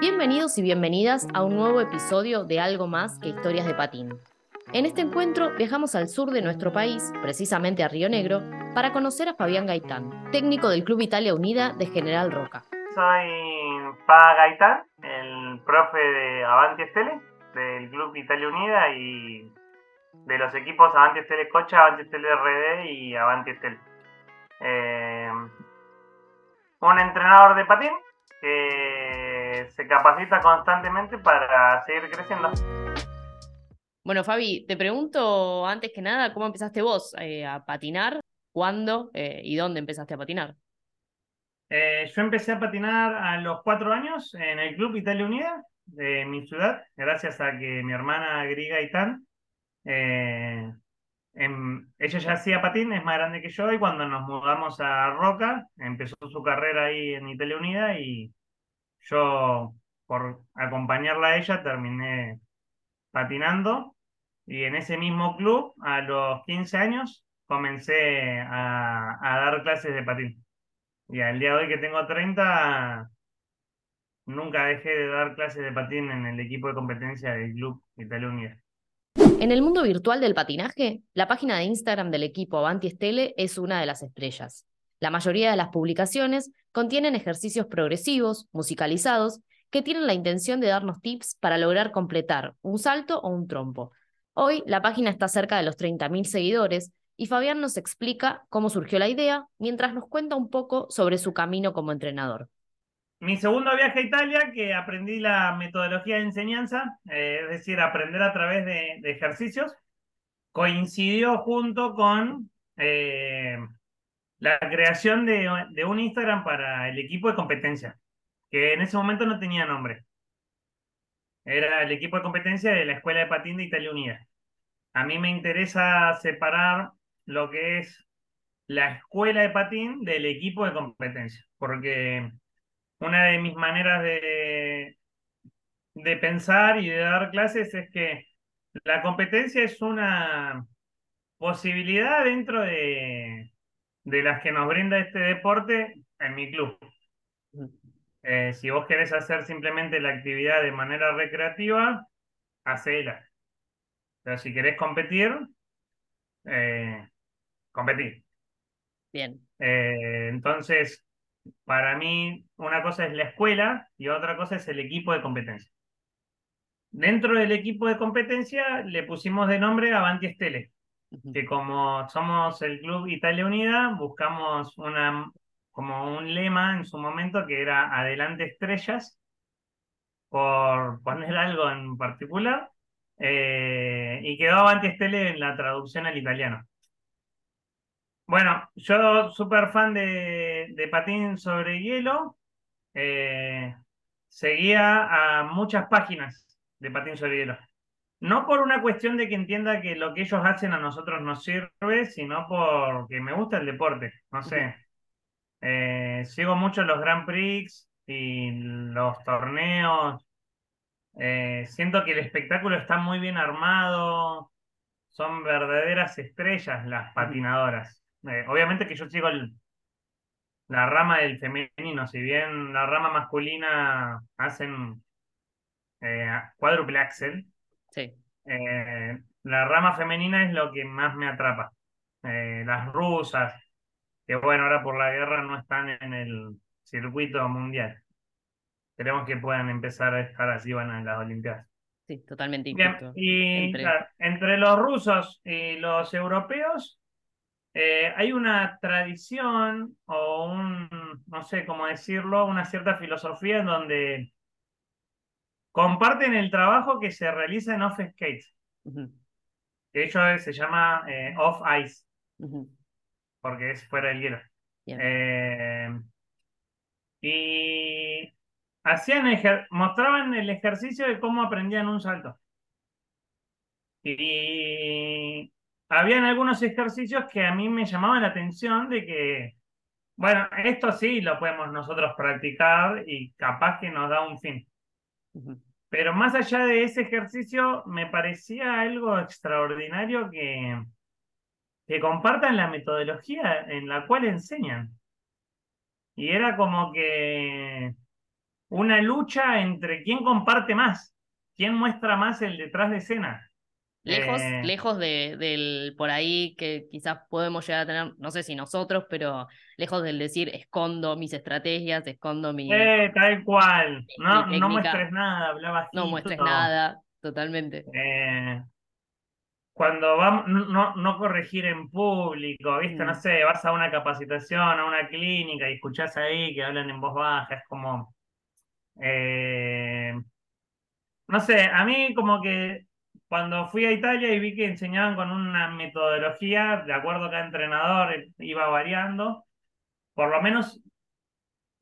[0.00, 4.10] Bienvenidos y bienvenidas a un nuevo episodio de Algo más que historias de patín.
[4.72, 8.40] En este encuentro viajamos al sur de nuestro país, precisamente a Río Negro,
[8.76, 12.62] para conocer a Fabián Gaitán, técnico del Club Italia Unida de General Roca.
[12.94, 13.28] Soy
[14.06, 17.20] Pa Gaitán, el profe de Avanti Estele,
[17.54, 19.52] del Club Italia Unida y
[20.26, 23.80] de los equipos Avanti Estele Cocha, Avanti Estele RD y Avanti Estele.
[24.60, 25.30] Eh,
[26.82, 27.90] un entrenador de patín
[28.40, 28.87] que
[29.66, 32.52] se capacita constantemente para seguir creciendo.
[34.08, 38.20] Bueno, Fabi, te pregunto antes que nada, ¿cómo empezaste vos eh, a patinar?
[38.54, 40.54] ¿Cuándo eh, y dónde empezaste a patinar?
[41.68, 46.24] Eh, yo empecé a patinar a los cuatro años en el Club Italia Unida de
[46.24, 49.26] mi ciudad, gracias a que mi hermana Griga Itán,
[49.84, 50.72] ella
[51.98, 56.16] ya hacía patín, es más grande que yo, y cuando nos mudamos a Roca, empezó
[56.30, 58.32] su carrera ahí en Italia Unida y
[59.02, 59.74] yo,
[60.06, 62.40] por acompañarla a ella, terminé
[63.10, 63.94] patinando
[64.48, 70.44] y en ese mismo club, a los 15 años, comencé a, dar clases de patín.
[71.08, 73.10] Y al día de hoy que tengo 30,
[74.26, 78.28] nunca dejé de dar clases de patín en el equipo de competencia del Club Italia
[78.28, 78.56] Unida.
[79.40, 83.58] En el mundo virtual del patinaje, la página de Instagram del equipo Avanti Stele es
[83.58, 84.67] una de las estrellas.
[85.00, 91.00] La mayoría de las publicaciones contienen ejercicios progresivos, musicalizados, que tienen la intención de darnos
[91.00, 93.92] tips para lograr completar un salto o un trompo.
[94.34, 98.98] Hoy la página está cerca de los 30.000 seguidores y Fabián nos explica cómo surgió
[98.98, 102.48] la idea mientras nos cuenta un poco sobre su camino como entrenador.
[103.20, 108.22] Mi segundo viaje a Italia, que aprendí la metodología de enseñanza, eh, es decir, aprender
[108.22, 109.74] a través de, ejercicios,
[110.52, 113.58] coincidió junto con eh,
[114.40, 117.98] la creación de, un Instagram para el equipo de competencia,
[118.50, 120.04] que en ese momento no tenía nombre.
[121.44, 124.28] Era el equipo de competencia de la Escuela de Patín de Italia Unida.
[124.94, 126.92] A mí me interesa separar
[127.26, 128.06] lo que es
[128.66, 132.30] la escuela de patín del equipo de competencia, porque
[133.00, 134.98] una de mis maneras de,
[135.94, 138.26] de pensar y de dar clases es que
[138.84, 140.66] la competencia es una
[141.38, 143.52] posibilidad dentro de,
[144.08, 146.78] de las que nos brinda este deporte en mi club.
[148.22, 152.06] Eh, si vos querés hacer simplemente la actividad de manera recreativa,
[152.64, 153.28] hacela.
[154.22, 155.36] Pero si querés competir,
[156.46, 157.06] eh,
[157.70, 158.24] competir.
[159.12, 159.40] Bien.
[159.58, 161.04] Eh, entonces,
[161.64, 165.70] para mí, una cosa es la escuela y otra cosa es el equipo de competencia.
[166.90, 170.72] Dentro del equipo de competencia le pusimos de nombre Avanti Estele
[171.32, 175.30] que como somos el Club Italia Unida, buscamos una,
[175.70, 179.18] como un lema en su momento que era Adelante Estrellas,
[180.28, 182.70] por poner algo en particular,
[183.18, 186.66] eh, y quedó Avanti Stelle en la traducción al italiano.
[188.26, 192.36] Bueno, yo súper fan de, de, patín sobre hielo,
[192.94, 193.74] eh,
[194.28, 196.46] seguía a muchas páginas
[196.78, 197.58] de patín sobre hielo.
[198.20, 201.44] No por una cuestión de que entienda que lo que ellos hacen a nosotros nos
[201.44, 204.12] sirve, sino porque me gusta el deporte.
[204.32, 204.74] No sé.
[205.60, 210.26] Eh, sigo mucho los Grand Prix y los torneos.
[211.16, 214.50] Eh, siento que el espectáculo está muy bien armado.
[215.10, 218.02] Son verdaderas estrellas las patinadoras.
[218.28, 219.28] Eh, obviamente que yo sigo
[220.68, 225.02] la rama del femenino, si bien la rama masculina hacen
[226.58, 227.46] cuádruple axel,
[227.90, 228.12] Sí.
[228.44, 231.72] Eh, la rama femenina es lo que más me atrapa.
[232.22, 233.54] Eh, las rusas,
[234.26, 238.02] que bueno, ahora por la guerra no están en el circuito mundial.
[238.90, 241.66] Esperemos que puedan empezar a estar así, van a las Olimpiadas.
[242.06, 242.70] Sí, totalmente.
[242.70, 243.72] y
[244.18, 244.56] entre...
[244.56, 246.98] los rusos y los europeos
[247.74, 250.88] eh, hay una tradición o un,
[251.26, 254.32] no sé cómo decirlo, una cierta filosofía en donde
[255.78, 258.44] comparten el trabajo que se realiza en off skate.
[259.92, 262.04] Que ello se llama eh, off ice.
[263.40, 264.38] Porque es fuera del hielo.
[264.86, 266.00] Eh,
[267.20, 268.34] y
[268.82, 269.40] hacían
[269.70, 272.36] mostraban el ejercicio de cómo aprendían un salto.
[274.02, 275.52] Y
[275.88, 279.56] habían algunos ejercicios que a mí me llamaban la atención de que,
[280.16, 284.66] bueno, esto sí lo podemos nosotros practicar y capaz que nos da un fin.
[285.90, 290.82] Pero más allá de ese ejercicio, me parecía algo extraordinario que,
[291.86, 294.90] que compartan la metodología en la cual enseñan.
[296.14, 297.94] Y era como que
[298.68, 301.16] una lucha entre quién comparte más,
[301.56, 303.47] quién muestra más el detrás de escena.
[304.04, 308.42] Lejos, eh, lejos de, del por ahí que quizás podemos llegar a tener, no sé
[308.42, 309.46] si nosotros, pero
[309.76, 312.72] lejos del decir escondo mis estrategias, escondo mi.
[312.72, 314.06] Eh, tal cual.
[314.18, 317.84] No, no muestres nada, hablaba No muestres nada, totalmente.
[317.92, 318.62] Eh,
[319.72, 323.04] cuando vamos, no, no corregir en público, ¿viste?
[323.04, 323.20] No mm.
[323.20, 327.14] sé, vas a una capacitación, a una clínica y escuchás ahí que hablan en voz
[327.14, 328.14] baja, es como.
[329.00, 330.14] Eh,
[331.28, 332.87] no sé, a mí como que
[333.28, 337.44] cuando fui a Italia y vi que enseñaban con una metodología, de acuerdo a cada
[337.44, 339.44] entrenador, iba variando,
[340.14, 340.80] por lo menos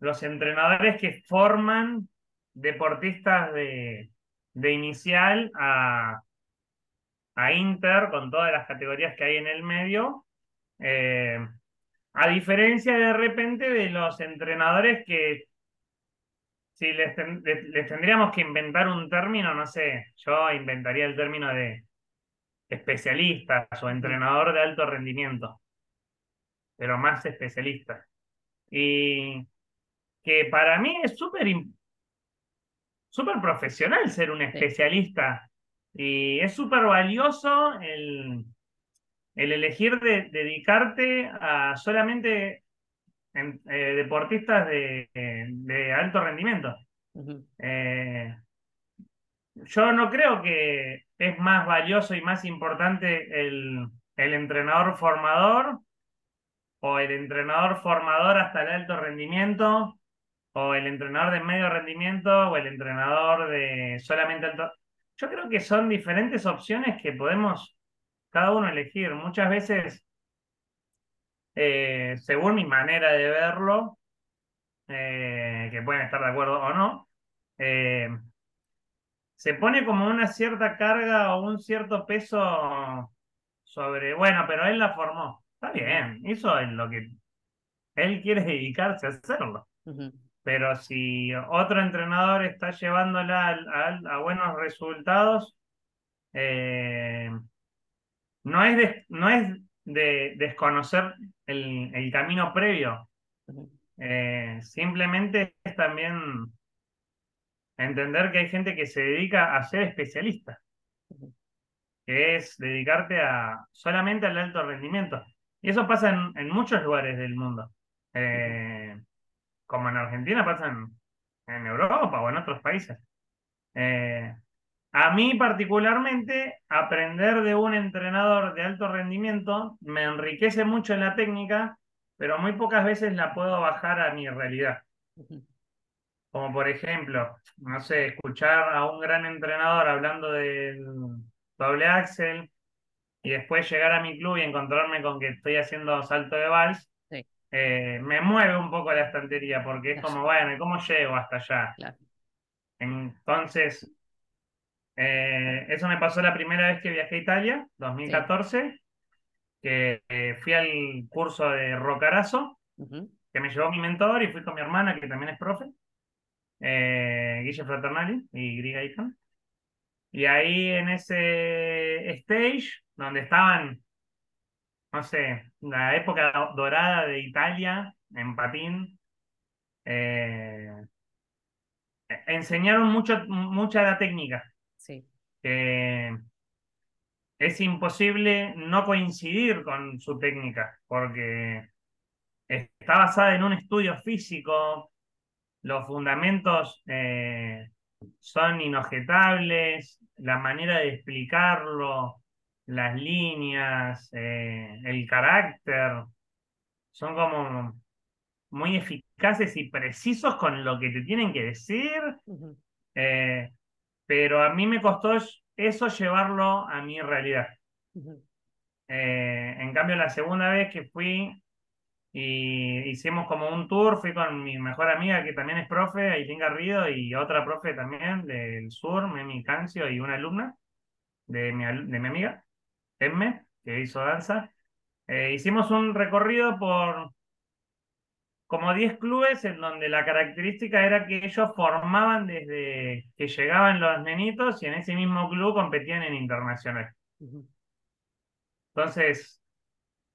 [0.01, 2.09] los entrenadores que forman
[2.53, 4.11] deportistas de,
[4.55, 6.21] de inicial a,
[7.37, 10.27] a Inter, con todas las categorías que hay en el medio,
[10.81, 11.39] eh,
[12.15, 15.46] a diferencia de repente de los entrenadores que
[16.77, 21.85] si les, tendríamos que inventar un término, no sé, yo inventaría el término de
[22.69, 25.63] especialistas o entrenador de alto rendimiento,
[26.77, 28.07] pero más especialista.
[28.71, 29.47] Y
[30.23, 31.47] que para mí es súper
[33.09, 35.49] súper profesional ser un especialista
[35.95, 38.45] y es súper valioso el,
[39.35, 42.66] el elegir de, dedicarte a solamente
[43.37, 46.75] eh, deportistas de, alto rendimiento.
[47.59, 48.35] Eh,
[49.55, 53.87] yo no creo que es más valioso y más importante el,
[54.17, 55.81] el entrenador formador
[56.81, 59.99] o el entrenador formador hasta el alto rendimiento
[60.53, 64.73] o el entrenador de medio rendimiento o el entrenador de solamente alto.
[65.19, 67.77] Yo creo que son diferentes opciones que podemos
[68.31, 69.15] cada uno elegir.
[69.15, 70.06] Muchas veces
[71.57, 73.99] eh, según mi manera de verlo,
[74.89, 77.09] eh, que pueden estar de acuerdo o no,
[77.57, 78.11] eh,
[79.37, 83.11] se pone como una cierta carga o un cierto peso
[83.65, 85.45] sobre, bueno, pero él la formó.
[85.55, 87.11] Está bien, eso es lo que
[87.95, 89.67] él quiere dedicarse a hacerlo.
[90.43, 93.59] Pero si otro entrenador está llevándola
[94.05, 95.57] a, buenos resultados,
[98.45, 101.15] no es, no es de desconocer
[101.47, 103.09] el, camino previo.
[103.99, 106.53] Eh, simplemente es también
[107.79, 110.61] entender que hay gente que se dedica a ser especialista,
[112.05, 115.25] que es dedicarte a solamente al alto rendimiento.
[115.63, 117.71] Y eso pasa en, muchos lugares del mundo.
[118.13, 119.01] Eh,
[119.67, 122.99] como en Argentina pasa en, Europa o en otros países.
[123.75, 124.35] Eh,
[124.99, 131.15] a mí particularmente, aprender de un entrenador de alto rendimiento me enriquece mucho en la
[131.15, 131.79] técnica,
[132.17, 134.79] pero muy pocas veces la puedo bajar a mi realidad.
[136.31, 140.83] Como por ejemplo, no sé, escuchar a un gran entrenador hablando del
[141.59, 142.51] doble axel
[143.23, 146.91] y después llegar a mi club y encontrarme con que estoy haciendo salto de vals,
[147.51, 151.79] eh, me mueve un poco la estantería porque es como, bueno, ¿cómo llego hasta allá?
[152.79, 153.91] Entonces,
[154.97, 158.81] eh, eso me pasó la primera vez que viajé a Italia, 2014,
[159.63, 162.59] que eh, fui al curso de Rocarazo,
[163.33, 165.67] que me llevó mi mentor y fui con mi hermana, que también es profe,
[166.61, 169.17] eh, Guille Fraternali y Griga Icon.
[170.13, 173.83] Y ahí en ese stage, donde estaban,
[174.93, 178.99] no sé, la época dorada de Italia en patín,
[182.27, 184.43] enseñaron mucho, mucha la técnica
[187.39, 191.69] es imposible no coincidir con su técnica, porque
[192.49, 194.91] está basada en un estudio físico,
[195.63, 197.71] los fundamentos eh,
[198.19, 202.23] son inobjetables, la manera de explicarlo,
[202.67, 206.05] las líneas, eh, el carácter,
[206.93, 207.81] son como
[208.51, 212.01] muy eficaces y precisos con lo que te tienen que decir.
[214.07, 215.13] Pero a mí me costó
[215.57, 217.49] eso llevarlo a mi realidad.
[218.89, 221.43] Eh, en cambio, la segunda vez que fui
[222.13, 226.39] y hicimos como un tour, fui con mi mejor amiga que también es profe, Aileen
[226.39, 230.55] Garrido, y otra profe también del sur, Memi Cancio, y una alumna
[231.27, 232.45] de mi, de mi amiga,
[232.99, 234.51] Emme, que hizo danza.
[235.09, 237.13] Eh, hicimos un recorrido por
[238.47, 244.03] como 10 clubes en donde la característica era que ellos formaban desde que llegaban los
[244.03, 246.93] nenitos y en ese mismo club competían en internacional.
[248.75, 249.43] Entonces,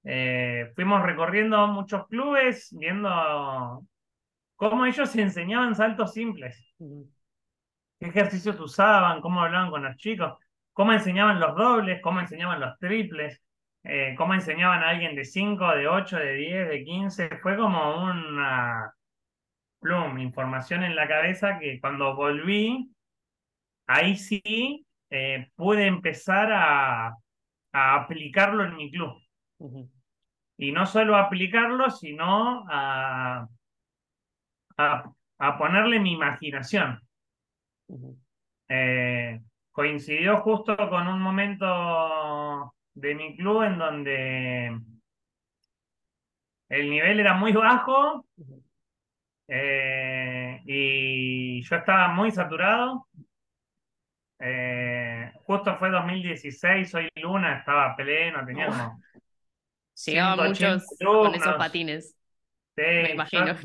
[0.04, 3.84] eh, fuimos recorriendo muchos clubes, viendo
[4.56, 6.58] cómo ellos enseñaban saltos simples,
[8.00, 10.34] qué ejercicios usaban, cómo hablaban con los chicos,
[10.74, 13.42] cómo enseñaban los dobles, cómo enseñaban los triples,
[13.84, 17.30] eh, cómo enseñaban a alguien de 5, de 8, de 10, de 15.
[17.42, 18.94] Fue como una
[19.80, 22.92] plum, información en la cabeza que cuando volví,
[23.88, 27.08] ahí sí eh, pude empezar a,
[27.72, 29.18] a aplicarlo en mi club.
[30.58, 33.48] Y no solo aplicarlo, sino a,
[34.78, 37.02] a, a ponerle mi imaginación.
[38.70, 44.80] Eh, coincidió justo con un momento de mi club en donde
[46.70, 48.26] el nivel era muy bajo
[49.48, 53.08] eh, y yo estaba muy saturado.
[54.40, 59.02] Eh, justo fue 2016, hoy Luna, estaba pleno, tenía como
[60.06, 62.16] Llegaban 180 muchos con esos patines,
[62.76, 63.56] Sí, me imagino.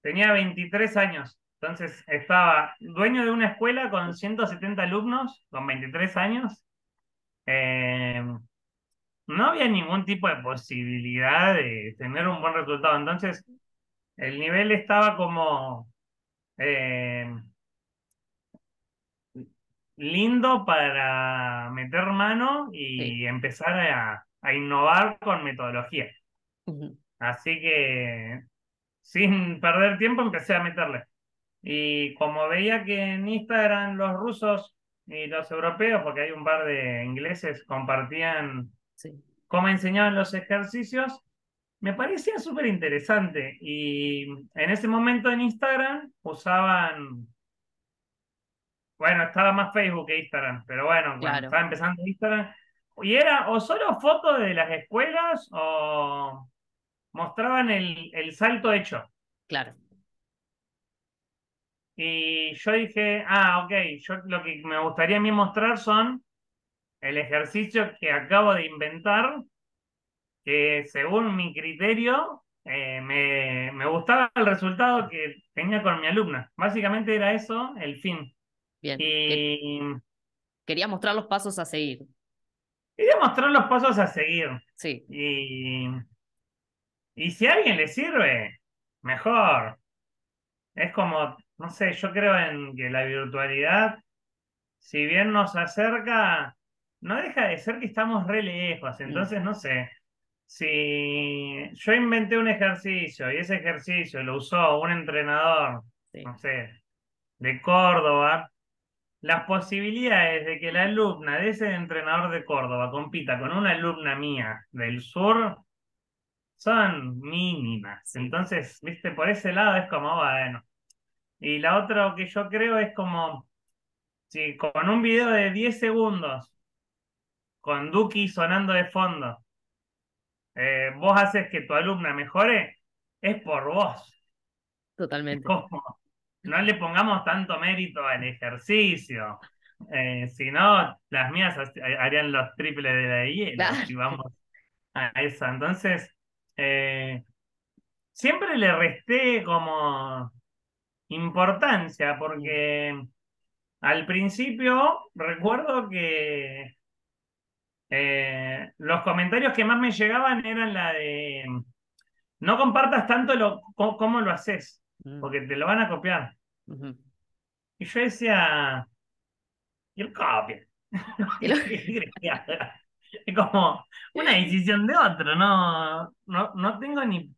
[0.00, 6.62] tenía 23 años, entonces estaba dueño de una escuela con 170 alumnos, con 23 años.
[7.50, 8.22] Eh,
[9.26, 13.44] no había ningún tipo de posibilidad de tener un buen resultado, entonces
[14.16, 15.88] el nivel estaba como
[16.58, 17.26] eh,
[19.96, 23.26] lindo para meter mano y Sí.
[23.26, 26.06] empezar a, a innovar con metodología.
[27.18, 28.42] Así que
[29.02, 31.04] sin perder tiempo empecé a meterle.
[31.62, 34.76] Y como veía que en Instagram los rusos
[35.08, 39.12] y los europeos, porque hay un par de ingleses, compartían Sí.
[39.46, 41.24] cómo enseñaban los ejercicios,
[41.80, 43.56] me parecía súper interesante.
[43.60, 44.24] Y
[44.54, 47.26] en ese momento en Instagram usaban,
[48.98, 51.46] bueno, estaba más Facebook que Instagram, pero bueno, cuando Claro.
[51.46, 52.52] estaba empezando Instagram,
[53.02, 56.48] y era o solo fotos de las escuelas o
[57.12, 59.04] mostraban el, el salto hecho.
[59.46, 59.72] Claro.
[62.00, 66.24] Y yo dije, ah, ok, yo lo que me gustaría a mí mostrar son
[67.00, 69.42] el ejercicio que acabo de inventar,
[70.44, 76.52] que según mi criterio eh, me, me gustaba el resultado que tenía con mi alumna.
[76.56, 78.32] Básicamente era eso el fin.
[78.80, 78.98] Bien.
[79.00, 79.80] Y
[80.64, 82.06] Quería mostrar los pasos a seguir.
[82.96, 84.50] quería mostrar los pasos a seguir.
[84.76, 85.04] Sí.
[85.08, 85.88] Y,
[87.14, 88.60] y si a alguien le sirve,
[89.02, 89.78] mejor.
[90.74, 93.98] Es como, no sé, yo creo en que la virtualidad,
[94.78, 96.56] si bien nos acerca,
[97.00, 99.00] no deja de ser que estamos re lejos.
[99.00, 99.90] Entonces, no sé,
[100.46, 106.24] si yo inventé un ejercicio y ese ejercicio lo usó un entrenador, Sí.
[106.24, 106.70] no sé,
[107.38, 108.50] de Córdoba,
[109.22, 114.16] las posibilidades de que la alumna de ese entrenador de Córdoba compita con una alumna
[114.16, 115.58] mía del sur
[116.56, 118.14] son mínimas.
[118.16, 120.62] Entonces, viste, por ese lado es como, bueno.
[121.40, 123.46] Y la otra que yo creo es como,
[124.28, 126.52] si con un video de 10 segundos,
[127.60, 129.38] con Duki sonando de fondo,
[130.54, 132.78] eh, vos haces que tu alumna mejore,
[133.20, 134.12] es por vos.
[134.96, 135.46] Totalmente.
[136.42, 139.38] no le pongamos tanto mérito al ejercicio.
[139.92, 143.86] Eh, si no, las mías ha- harían los triples de la hielo Claro.
[143.86, 144.32] si vamos
[144.94, 145.50] a esa.
[145.50, 146.14] Entonces,
[146.56, 147.24] eh,
[148.12, 150.32] siempre le resté como
[151.08, 153.02] importancia, porque
[153.80, 156.76] al principio recuerdo que
[157.90, 161.44] eh, los comentarios que más me llegaban eran la de
[162.40, 165.20] no compartas tanto lo, cómo lo haces, Mm.
[165.20, 166.34] porque te lo van a copiar.
[167.78, 168.86] Y yo decía,
[169.94, 170.66] y el copia.
[173.24, 177.34] Es como una decisión de otro, no, no, no tengo ni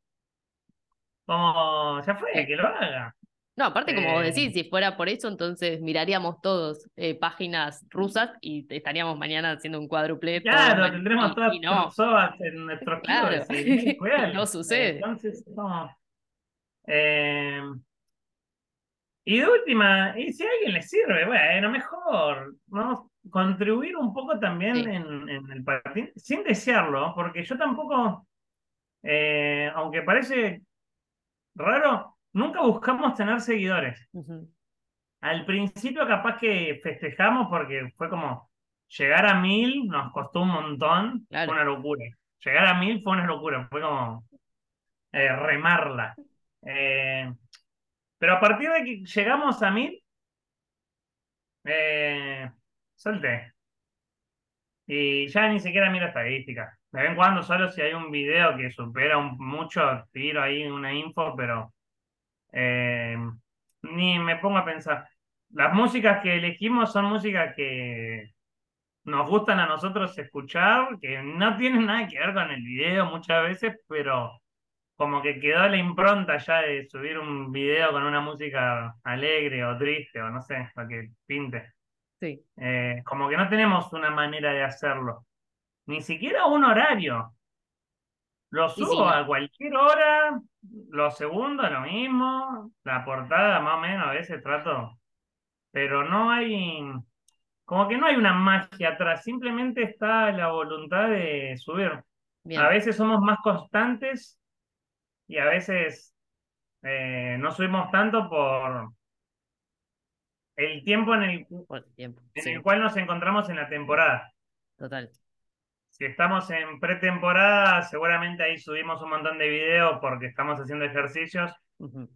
[1.26, 3.14] como, ya fue, que lo haga.
[3.56, 8.30] No, aparte, como vos decís, si fuera por eso, entonces miraríamos todos eh, páginas rusas
[8.40, 10.40] y estaríamos mañana haciendo un cuádruple.
[10.40, 11.90] Claro, tendremos y- todas y no,
[12.38, 13.36] en nuestros Claro.
[13.50, 13.98] y.
[14.34, 14.96] No sucede.
[14.96, 15.94] Entonces, no.
[16.86, 17.60] Eh,
[19.24, 23.10] y de última, y si a alguien le sirve, bueno, mejor, ¿no?
[23.28, 24.82] Contribuir un poco también Sí.
[24.84, 28.26] en, en el patín, sin desearlo, porque yo tampoco,
[29.02, 30.62] eh, aunque parece
[31.54, 34.08] raro, nunca buscamos tener seguidores.
[35.20, 38.50] Al principio capaz que festejamos porque fue como
[38.98, 41.46] llegar a mil nos costó un montón, Claro.
[41.52, 42.04] fue una locura.
[42.44, 44.24] Llegar a mil fue una locura, fue como
[45.12, 46.14] eh, remarla.
[46.62, 47.30] Eh,
[48.18, 50.02] pero a partir de que llegamos a mil,
[51.64, 52.50] eh,
[52.94, 53.52] solté.
[54.86, 56.76] Y ya ni siquiera miro estadísticas.
[56.90, 59.80] De vez en cuando, solo si hay un video que supera un- mucho,
[60.12, 61.72] tiro ahí una info, pero
[62.52, 63.16] Eh,
[63.82, 65.08] ni me pongo a pensar.
[65.50, 68.30] Las músicas que elegimos son músicas que
[69.04, 73.42] nos gustan a nosotros escuchar, que no tienen nada que ver con el video muchas
[73.42, 74.40] veces, pero
[74.96, 79.76] como que quedó la impronta ya de subir un video con una música alegre o
[79.78, 81.72] triste o no sé, lo que pinte.
[82.20, 82.38] Sí.
[82.58, 85.26] Eh, como que no tenemos una manera de hacerlo,
[85.86, 87.32] ni siquiera un horario.
[88.50, 90.40] Lo sí, subo a cualquier hora,
[90.90, 94.98] los segundos lo mismo, la portada más o menos a veces trato,
[95.70, 96.82] pero no hay,
[97.64, 102.02] como que no hay una magia atrás, simplemente está la voluntad de subir.
[102.42, 102.60] Bien.
[102.60, 104.38] A veces somos más constantes
[105.28, 106.14] y a veces
[106.82, 108.90] eh, no subimos tanto por
[110.56, 111.46] el tiempo en el,
[111.94, 112.20] tiempo.
[112.34, 114.32] en Sí, el cual nos encontramos en la temporada.
[114.76, 115.10] total.
[116.00, 121.52] Si estamos en pretemporada, seguramente ahí subimos un montón de videos porque estamos haciendo ejercicios,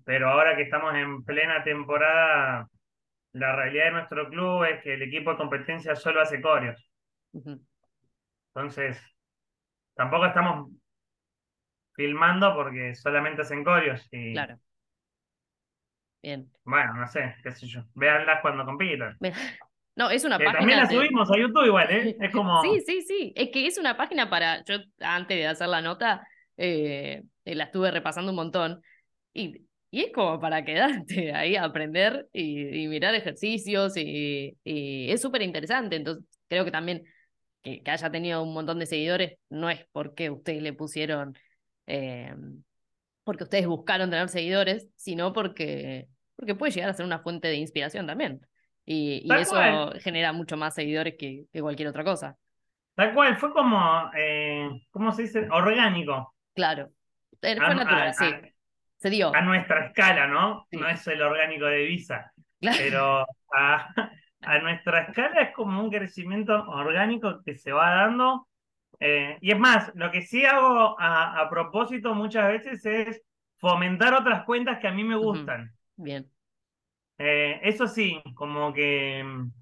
[0.07, 2.67] pero ahora que estamos en plena temporada,
[3.33, 6.91] la realidad de nuestro club es que el equipo de competencia solo hace coreos.
[7.33, 7.61] Ujú.
[8.55, 8.99] Entonces,
[9.95, 10.71] tampoco estamos
[11.93, 14.09] filmando porque solamente hacen coreos.
[14.11, 14.59] Y Claro.
[16.23, 16.51] Bien.
[16.65, 17.83] bueno, no sé, qué sé yo.
[17.95, 19.19] Véanlas cuando compitan.
[19.97, 20.97] No, es una Que también página las de...
[20.97, 22.17] subimos a YouTube igual, ¿eh?
[22.21, 22.63] Es como.
[22.63, 23.33] Sí, sí, sí.
[23.37, 24.65] Es que es una página para.
[24.65, 28.83] Yo antes de hacer la nota, eh, eh, la estuve repasando un montón.
[29.33, 33.97] Y, y es como para quedarte ahí a aprender y, y mirar ejercicios.
[33.97, 35.97] Y, y es súper interesante.
[35.97, 37.05] Entonces, creo que también
[37.63, 41.35] que, que haya tenido un montón de seguidores no es porque ustedes le pusieron.
[41.87, 42.35] eh,
[43.25, 47.57] porque ustedes buscaron tener seguidores, sino porque, porque puede llegar a ser una fuente de
[47.57, 48.41] inspiración también.
[48.87, 50.01] Y, eso cual.
[50.01, 52.37] genera mucho más seguidores que, que cualquier otra cosa.
[52.95, 54.11] Tal cual, fue como.
[54.17, 55.49] Eh, ¿Cómo se dice?
[55.51, 56.35] Orgánico.
[56.55, 56.91] Claro.
[57.43, 58.25] Eh, A- Fue natural, a- sí.
[58.25, 58.43] a-
[58.99, 59.35] Se dio.
[59.35, 60.67] a nuestra escala, ¿no?
[60.71, 60.77] Sí.
[60.77, 62.77] No es el orgánico de Visa, Claro.
[62.79, 68.49] pero a, nuestra escala es como un crecimiento orgánico que se va dando.
[69.01, 73.23] Eh, y es más, lo que sí hago a, propósito muchas veces es
[73.59, 75.73] fomentar otras cuentas que a mí me gustan.
[75.97, 76.31] Bien.
[77.19, 79.53] Eh, eso sí, como que mm,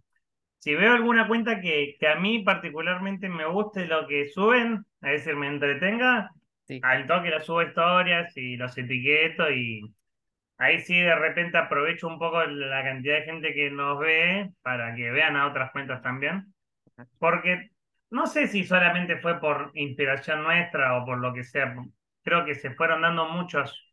[0.58, 5.12] si veo alguna cuenta que, que a mí particularmente me guste lo que suben, es
[5.24, 6.30] decir, me entretenga,
[6.68, 6.80] Sí.
[6.82, 9.94] al toque lo subo historias y los etiqueto y
[10.58, 14.94] ahí sí de repente aprovecho un poco la cantidad de gente que nos ve para
[14.94, 16.54] que vean a otras cuentas también.
[17.18, 17.70] Porque
[18.10, 21.74] no sé si solamente fue por inspiración nuestra o por lo que sea,
[22.22, 23.91] creo que se fueron dando muchos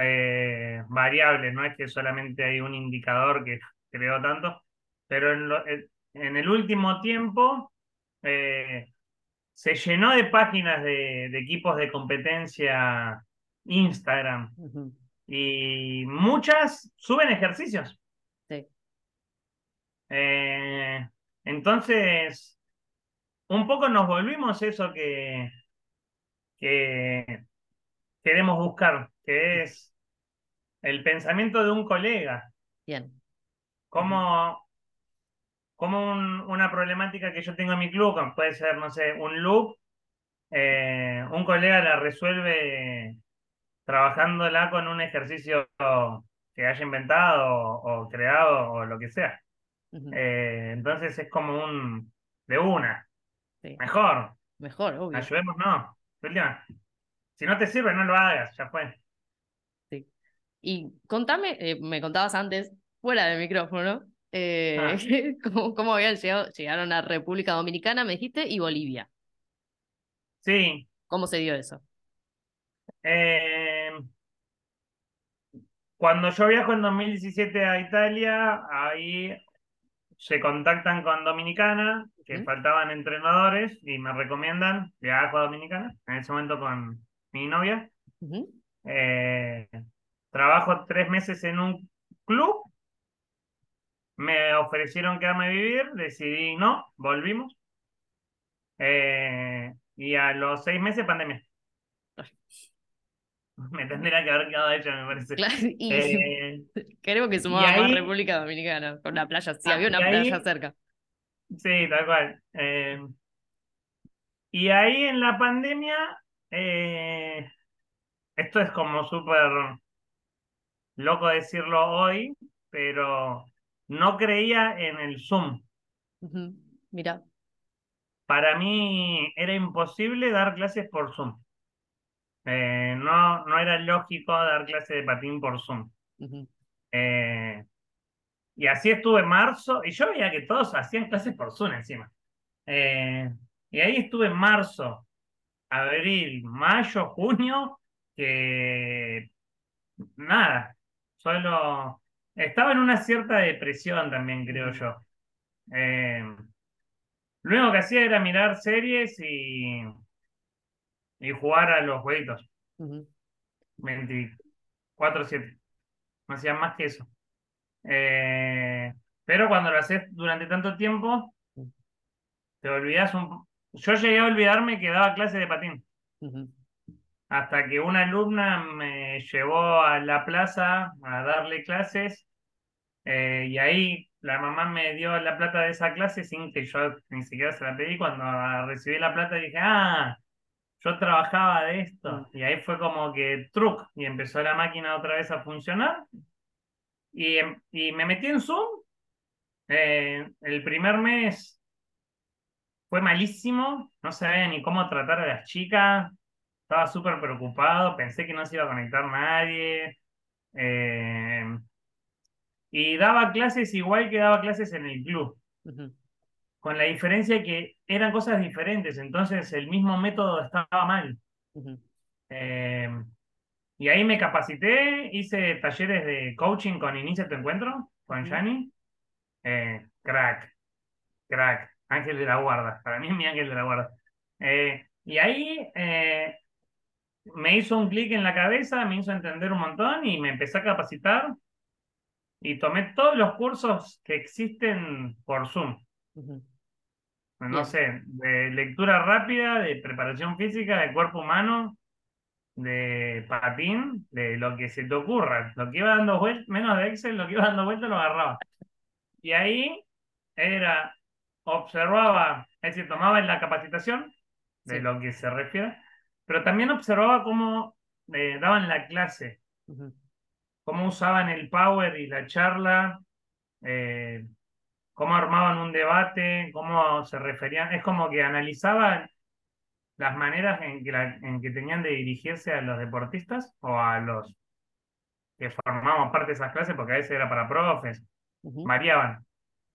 [0.00, 4.62] eh, variables, no es que solamente hay un indicador que creó tanto,
[5.06, 7.72] pero en, lo- en- el último tiempo
[8.22, 8.92] eh,
[9.54, 13.22] se llenó de páginas de, de equipos de competencia
[13.64, 14.54] Instagram
[15.26, 17.98] y muchas suben ejercicios.
[18.48, 18.66] Sí.
[20.08, 21.08] Eh,
[21.44, 22.58] entonces,
[23.48, 25.50] un poco nos volvimos eso que,
[26.58, 27.44] que
[28.22, 29.94] queremos buscar, que es
[30.82, 32.52] el pensamiento de un colega,
[32.86, 33.20] Bien.
[33.88, 34.62] como,
[35.76, 39.42] como un- una problemática que yo tengo en mi club, puede ser, no sé, un
[39.42, 39.76] loop,
[40.50, 43.18] eh, un colega la resuelve
[43.84, 45.68] trabajándola con un ejercicio
[46.54, 49.40] que haya inventado o, o creado o lo que sea.
[50.10, 52.12] Eh, entonces es como un
[52.46, 53.08] de una,
[53.62, 53.78] Sí.
[53.78, 55.18] mejor, Mejor, obvio.
[55.20, 55.96] ayudémonos.
[56.22, 56.64] Última.
[57.36, 58.94] Si no te sirve, no lo hagas, ya fue.
[60.68, 64.02] Y contame, eh, me contabas antes, fuera del micrófono,
[64.32, 64.96] eh, Ah.
[65.44, 69.08] cómo, cómo habían llegado, llegaron a República Dominicana, me dijiste, y Bolivia.
[70.40, 70.88] Sí.
[71.06, 71.80] ¿Cómo se dio eso?
[73.04, 73.92] eh,
[75.96, 79.36] cuando yo viajo en 2017 a Italia, ahí
[80.18, 86.32] se contactan con Dominicana, que faltaban entrenadores, y me recomiendan, viajo a Dominicana, en ese
[86.32, 87.88] momento con mi novia.
[88.84, 89.68] Eh,
[90.36, 91.90] trabajo tres meses en un
[92.24, 92.62] club,
[94.16, 97.54] me ofrecieron quedarme a vivir, decidí no, volvimos.
[98.78, 101.42] Eh, y a los seis meses, pandemia.
[103.56, 105.34] Me tendría que haber quedado ella, me parece.
[105.34, 106.62] Claro, y Eh,
[107.02, 110.28] creo que sumaba más ahí- República Dominicana, con la playa, sí, Ah, había una ahí-
[110.28, 110.74] playa cerca.
[111.58, 112.42] sí, tal cual.
[112.52, 113.00] Eh,
[114.50, 115.96] y ahí en la pandemia,
[116.50, 117.50] eh,
[118.36, 119.78] esto es como súper
[120.96, 122.36] loco decirlo hoy,
[122.70, 123.46] pero
[123.88, 125.62] no creía en el Zoom.
[126.20, 126.54] Ujú.
[126.90, 127.22] Mira,
[128.26, 131.40] Para mí era imposible dar clases por Zoom.
[132.44, 135.90] Eh, no, no era lógico dar clase de patín por Zoom.
[136.92, 137.64] Eh,
[138.56, 142.10] y así estuve en marzo, y yo veía que todos hacían clases por Zoom encima.
[142.66, 143.30] Eh,
[143.70, 145.06] y ahí estuve en marzo,
[145.68, 147.80] abril, mayo, junio,
[148.16, 149.30] que
[150.16, 150.75] nada,
[151.26, 152.00] solo
[152.34, 154.96] estaba en una cierta depresión también, creo yo.
[157.42, 159.82] lo único que hacía era mirar series y
[161.18, 162.48] y jugar a los jueguitos.
[163.78, 165.58] 24-7.
[166.28, 167.06] No hacían más que eso.
[167.84, 168.92] Eh,
[169.24, 171.34] pero cuando lo haces durante tanto tiempo,
[172.60, 173.46] te olvidas un...
[173.72, 175.84] Yo llegué a olvidarme que daba clase de patín.
[177.28, 182.26] Hasta que una alumna me llevó a la plaza a darle clases
[183.04, 186.96] eh, y ahí la mamá me dio la plata de esa clase sin que yo
[187.10, 187.98] ni siquiera se la pedí.
[187.98, 190.16] Cuando recibí la plata dije, ah,
[190.80, 195.16] yo trabajaba de esto y ahí fue como que truc y empezó la máquina otra
[195.16, 196.04] vez a funcionar
[197.12, 198.82] y, em, y me metí en Zoom.
[199.68, 201.60] Eh, el primer mes
[202.88, 206.12] fue malísimo, no sabía ni cómo tratar a las chicas,
[206.66, 209.98] estaba súper preocupado, pensé que no se iba a conectar nadie.
[210.54, 211.58] Eh,
[212.70, 215.38] y daba clases igual que daba clases en el club
[216.66, 221.16] con la diferencia que eran cosas diferentes, entonces el mismo método estaba mal.
[222.28, 222.90] Eh,
[223.78, 228.72] y ahí me capacité, hice talleres de coaching con Inicia tu Encuentro, con Yanni.
[229.44, 230.56] Eh, crack,
[231.28, 233.90] crack, ángel de la guarda, para mí es mi ángel de la guarda.
[234.40, 235.70] Eh, y ahí
[237.34, 240.58] me hizo un clic en la cabeza, me hizo entender un montón y me empecé
[240.58, 241.34] a capacitar
[242.40, 245.78] y tomé todos los cursos que existen por Zoom
[247.38, 251.76] no sé, de lectura rápida, de preparación física, de cuerpo humano,
[252.54, 255.52] de patín, de lo que se te ocurra.
[255.56, 258.38] Lo que iba dando vueltas, menos de Excel, lo que iba dando vueltas lo agarraba.
[259.22, 259.82] Y ahí
[260.34, 260.94] era,
[261.44, 264.12] observaba, es decir, tomaba en la capacitación,
[264.64, 265.78] de lo que se refiere,
[266.26, 267.76] pero también observaba cómo
[268.12, 269.40] eh, daban la clase,
[270.64, 273.00] cómo usaban el power y la charla,
[273.62, 274.26] eh,
[274.92, 279.08] cómo armaban un debate, cómo se referían, es como que analizaban
[279.96, 284.36] las maneras en que, en que tenían de dirigirse a los deportistas o a los
[285.38, 288.02] que formábamos parte de esas clases, porque a veces era para profes,
[288.42, 289.24] variaban.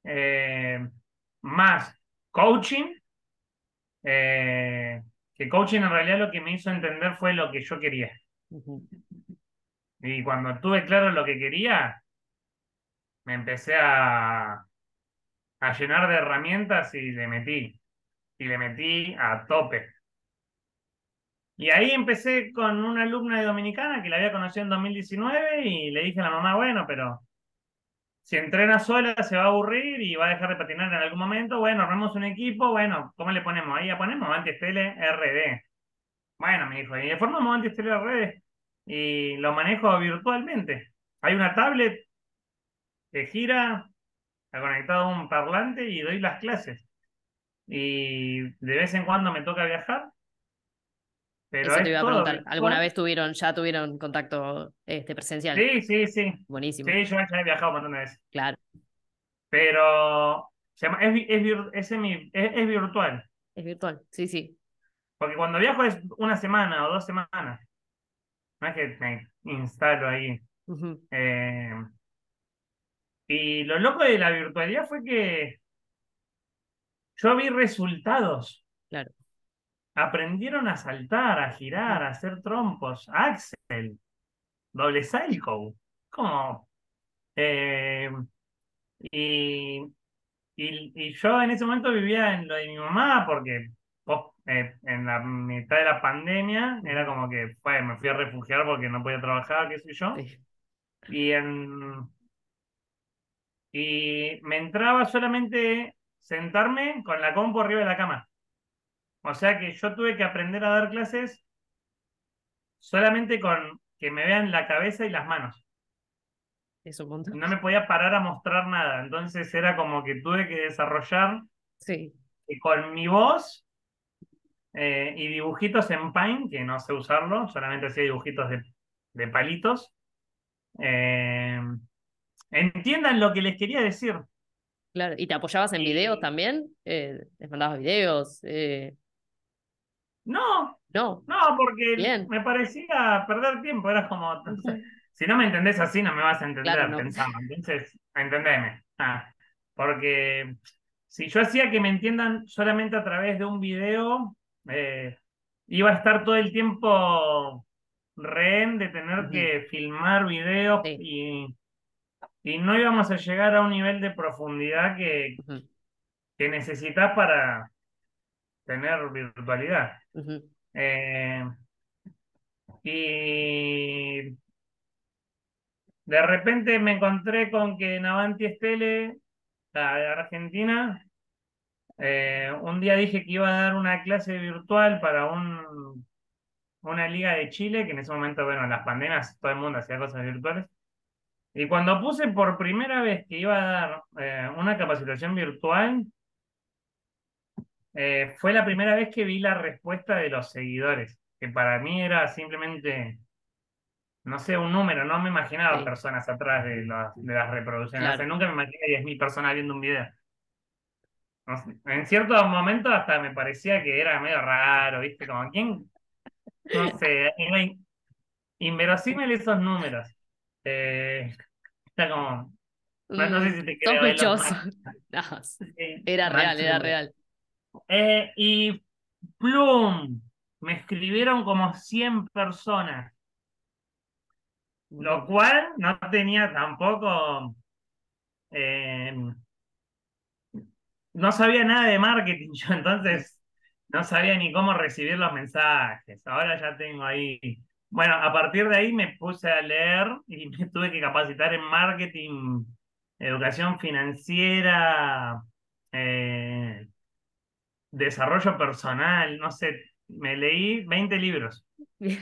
[0.04, 0.88] Eh,
[1.42, 1.96] más
[2.32, 2.96] coaching,
[4.04, 5.02] eh,
[5.41, 8.12] que coaching en realidad lo que me hizo entender fue lo que yo quería.
[9.99, 11.99] Y cuando tuve claro lo que quería,
[13.25, 14.63] me empecé a,
[15.62, 17.82] a llenar de herramientas y le metí.
[18.38, 19.88] Y le metí a tope.
[21.58, 25.89] Y ahí empecé con una alumna de Dominicana que la había conocido en 2019 y
[25.89, 27.21] le dije a la mamá, bueno, pero
[28.24, 31.20] si entrena sola se va a aburrir y va a dejar de patinar en algún
[31.20, 31.60] momento.
[31.60, 33.78] Bueno, armamos un equipo, bueno, ¿cómo le ponemos?
[33.78, 35.62] Ahí ya ponemos Antistele RD.
[36.38, 38.42] Bueno, me dijo, y le formamos Antistele RD
[38.86, 40.92] y lo manejo virtualmente.
[41.22, 42.06] Hay una tablet
[43.12, 43.88] que gira,
[44.52, 46.80] ha conectado un parlante y doy las clases.
[47.68, 50.10] Y de vez en cuando me toca viajar.
[51.52, 52.44] Pero Eso te iba a preguntar.
[52.46, 55.58] ¿Alguna vez tuvieron, ya tuvieron contacto este, presencial?
[55.58, 56.34] Sí, sí, sí.
[56.48, 56.90] Buenísimo.
[56.90, 58.22] Sí, yo ya he viajado un montón de veces.
[58.32, 58.58] Claro.
[59.50, 60.90] Pero es,
[61.28, 63.30] es, es, virtual.
[63.54, 64.58] Es virtual, sí, sí.
[65.18, 67.60] Porque cuando viajo es una semana o dos semanas.
[68.62, 68.98] No es que
[69.44, 70.40] me instalo ahí.
[71.12, 71.74] eh,
[73.28, 75.60] y lo loco de la virtualidad fue que
[77.18, 78.66] yo vi resultados.
[78.90, 79.12] Claro.
[80.02, 83.10] Aprendieron a saltar, a girar, a hacer trompos.
[83.14, 84.00] Axel,
[84.74, 85.74] doble cycle.
[86.10, 86.68] Como.
[87.36, 88.12] Eh,
[89.00, 89.82] y,
[90.56, 93.72] y, yo en ese momento vivía en lo de mi mamá porque
[94.48, 98.90] eh, en la mitad de la pandemia era como que me fui a refugiar porque
[98.90, 100.16] no podía trabajar, qué sé yo.
[101.10, 102.10] Y en
[103.72, 108.28] y me entraba solamente sentarme con la compu arriba de la cama.
[109.24, 111.46] O sea que yo tuve que aprender a dar clases
[112.80, 115.66] solamente con que me vean la cabeza y las manos.
[116.84, 119.04] Eso No me podía parar a mostrar nada.
[119.04, 121.42] Entonces era como que tuve que desarrollar
[121.78, 122.12] sí.
[122.60, 123.68] con mi voz
[124.74, 128.64] eh, y dibujitos en Paint, que no sé usarlo, solamente hacía dibujitos de,
[129.14, 129.94] de palitos.
[130.80, 131.62] Eh,
[132.50, 134.20] entiendan lo que les quería decir.
[134.94, 136.66] Claro, ¿y te apoyabas en videos también?
[136.86, 138.44] Eh, ¿Les mandabas videos?
[140.26, 141.24] No, No.
[141.28, 142.28] no, porque Bien.
[142.30, 143.90] me parecía perder tiempo.
[143.90, 144.44] Era como,
[145.14, 146.98] si no me entendés así, no me vas a entender, Claro, no.
[146.98, 147.32] pensaba.
[147.42, 148.84] Entonces, entendeme.
[148.98, 149.28] Ah,
[149.74, 150.56] porque
[151.08, 154.36] si yo hacía que me entiendan solamente a través de un video,
[154.70, 155.18] eh,
[155.68, 157.66] iba a estar todo el tiempo
[158.16, 160.98] rehén de tener que filmar videos Sí.
[161.00, 161.56] y,
[162.44, 165.38] y no íbamos a llegar a un nivel de profundidad que,
[166.38, 167.72] que necesitas para
[168.66, 170.01] tener virtualidad.
[170.74, 171.43] Eh,
[172.84, 174.38] y
[176.06, 179.17] de repente me encontré con que Navanti Estele,
[179.74, 181.06] la Argentina,
[181.97, 186.06] eh, un día dije que iba a dar una clase virtual para un,
[186.82, 190.00] una liga de Chile, que en ese momento, bueno, las pandemias, todo el mundo hacía
[190.00, 190.65] cosas virtuales.
[191.54, 196.06] Y cuando puse por primera vez que iba a dar eh, una capacitación virtual,
[197.93, 202.01] eh, fue la primera vez que vi la respuesta de los seguidores, que para mí
[202.01, 203.19] era simplemente,
[204.23, 205.84] no sé, un número, no me imaginaba Sí.
[205.84, 208.27] personas atrás de, las- de las reproducciones, O sea, Claro.
[208.27, 210.08] nunca me imaginé 10.000 personas viendo un video.
[211.45, 215.27] No sé, en ciertos momentos hasta me parecía que era medio raro, ¿viste?
[215.27, 215.89] Como, ¿quién?
[216.73, 217.86] No sé, era in-
[218.60, 220.08] inverosímil esos números.
[220.65, 221.36] Eh,
[221.86, 222.54] está como,
[223.15, 224.56] no, no sé Mm, si te sospechoso.
[225.12, 225.21] No,
[226.06, 227.13] era real, era real.
[227.88, 228.84] Eh, y
[229.38, 230.22] plum,
[230.62, 233.14] me escribieron como 100 personas,
[234.92, 237.56] lo cual no tenía tampoco,
[238.52, 239.14] eh,
[241.14, 243.40] no sabía nada de marketing yo, entonces
[243.90, 246.26] no sabía ni cómo recibir los mensajes.
[246.26, 247.40] Ahora ya tengo ahí.
[247.90, 251.62] Bueno, a partir de ahí me puse a leer y me tuve que capacitar en
[251.64, 252.64] marketing,
[253.20, 255.42] educación financiera,
[255.92, 256.88] eh,
[257.91, 261.65] desarrollo personal, no sé, me leí 20 libros
[261.99, 262.19] Bien.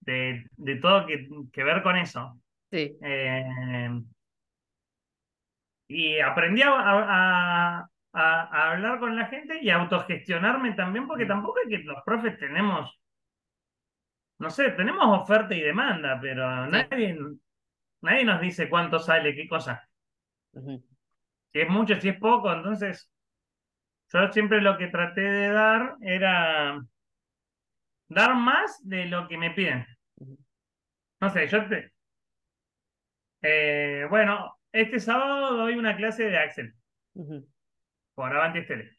[0.00, 2.40] de, de todo que, que ver con eso.
[2.70, 2.96] Sí.
[3.02, 3.44] Eh,
[5.88, 7.78] y aprendí a, a-
[8.12, 11.28] a- a hablar con la gente y a autogestionarme también, porque Mm.
[11.28, 12.98] tampoco es que los profes tenemos,
[14.38, 16.70] no sé, tenemos oferta y demanda, pero Sí.
[16.72, 17.18] nadie,
[18.02, 19.88] nadie nos dice cuánto sale, qué cosa.
[21.52, 23.10] Si es mucho, si es poco, entonces
[24.12, 26.80] yo siempre lo que traté de dar era
[28.08, 29.86] dar más de lo que me piden.
[31.20, 31.92] No sé, yo te...
[33.42, 36.74] eh, bueno, este sábado doy una clase de Axel
[38.14, 38.90] por Avanti Estele.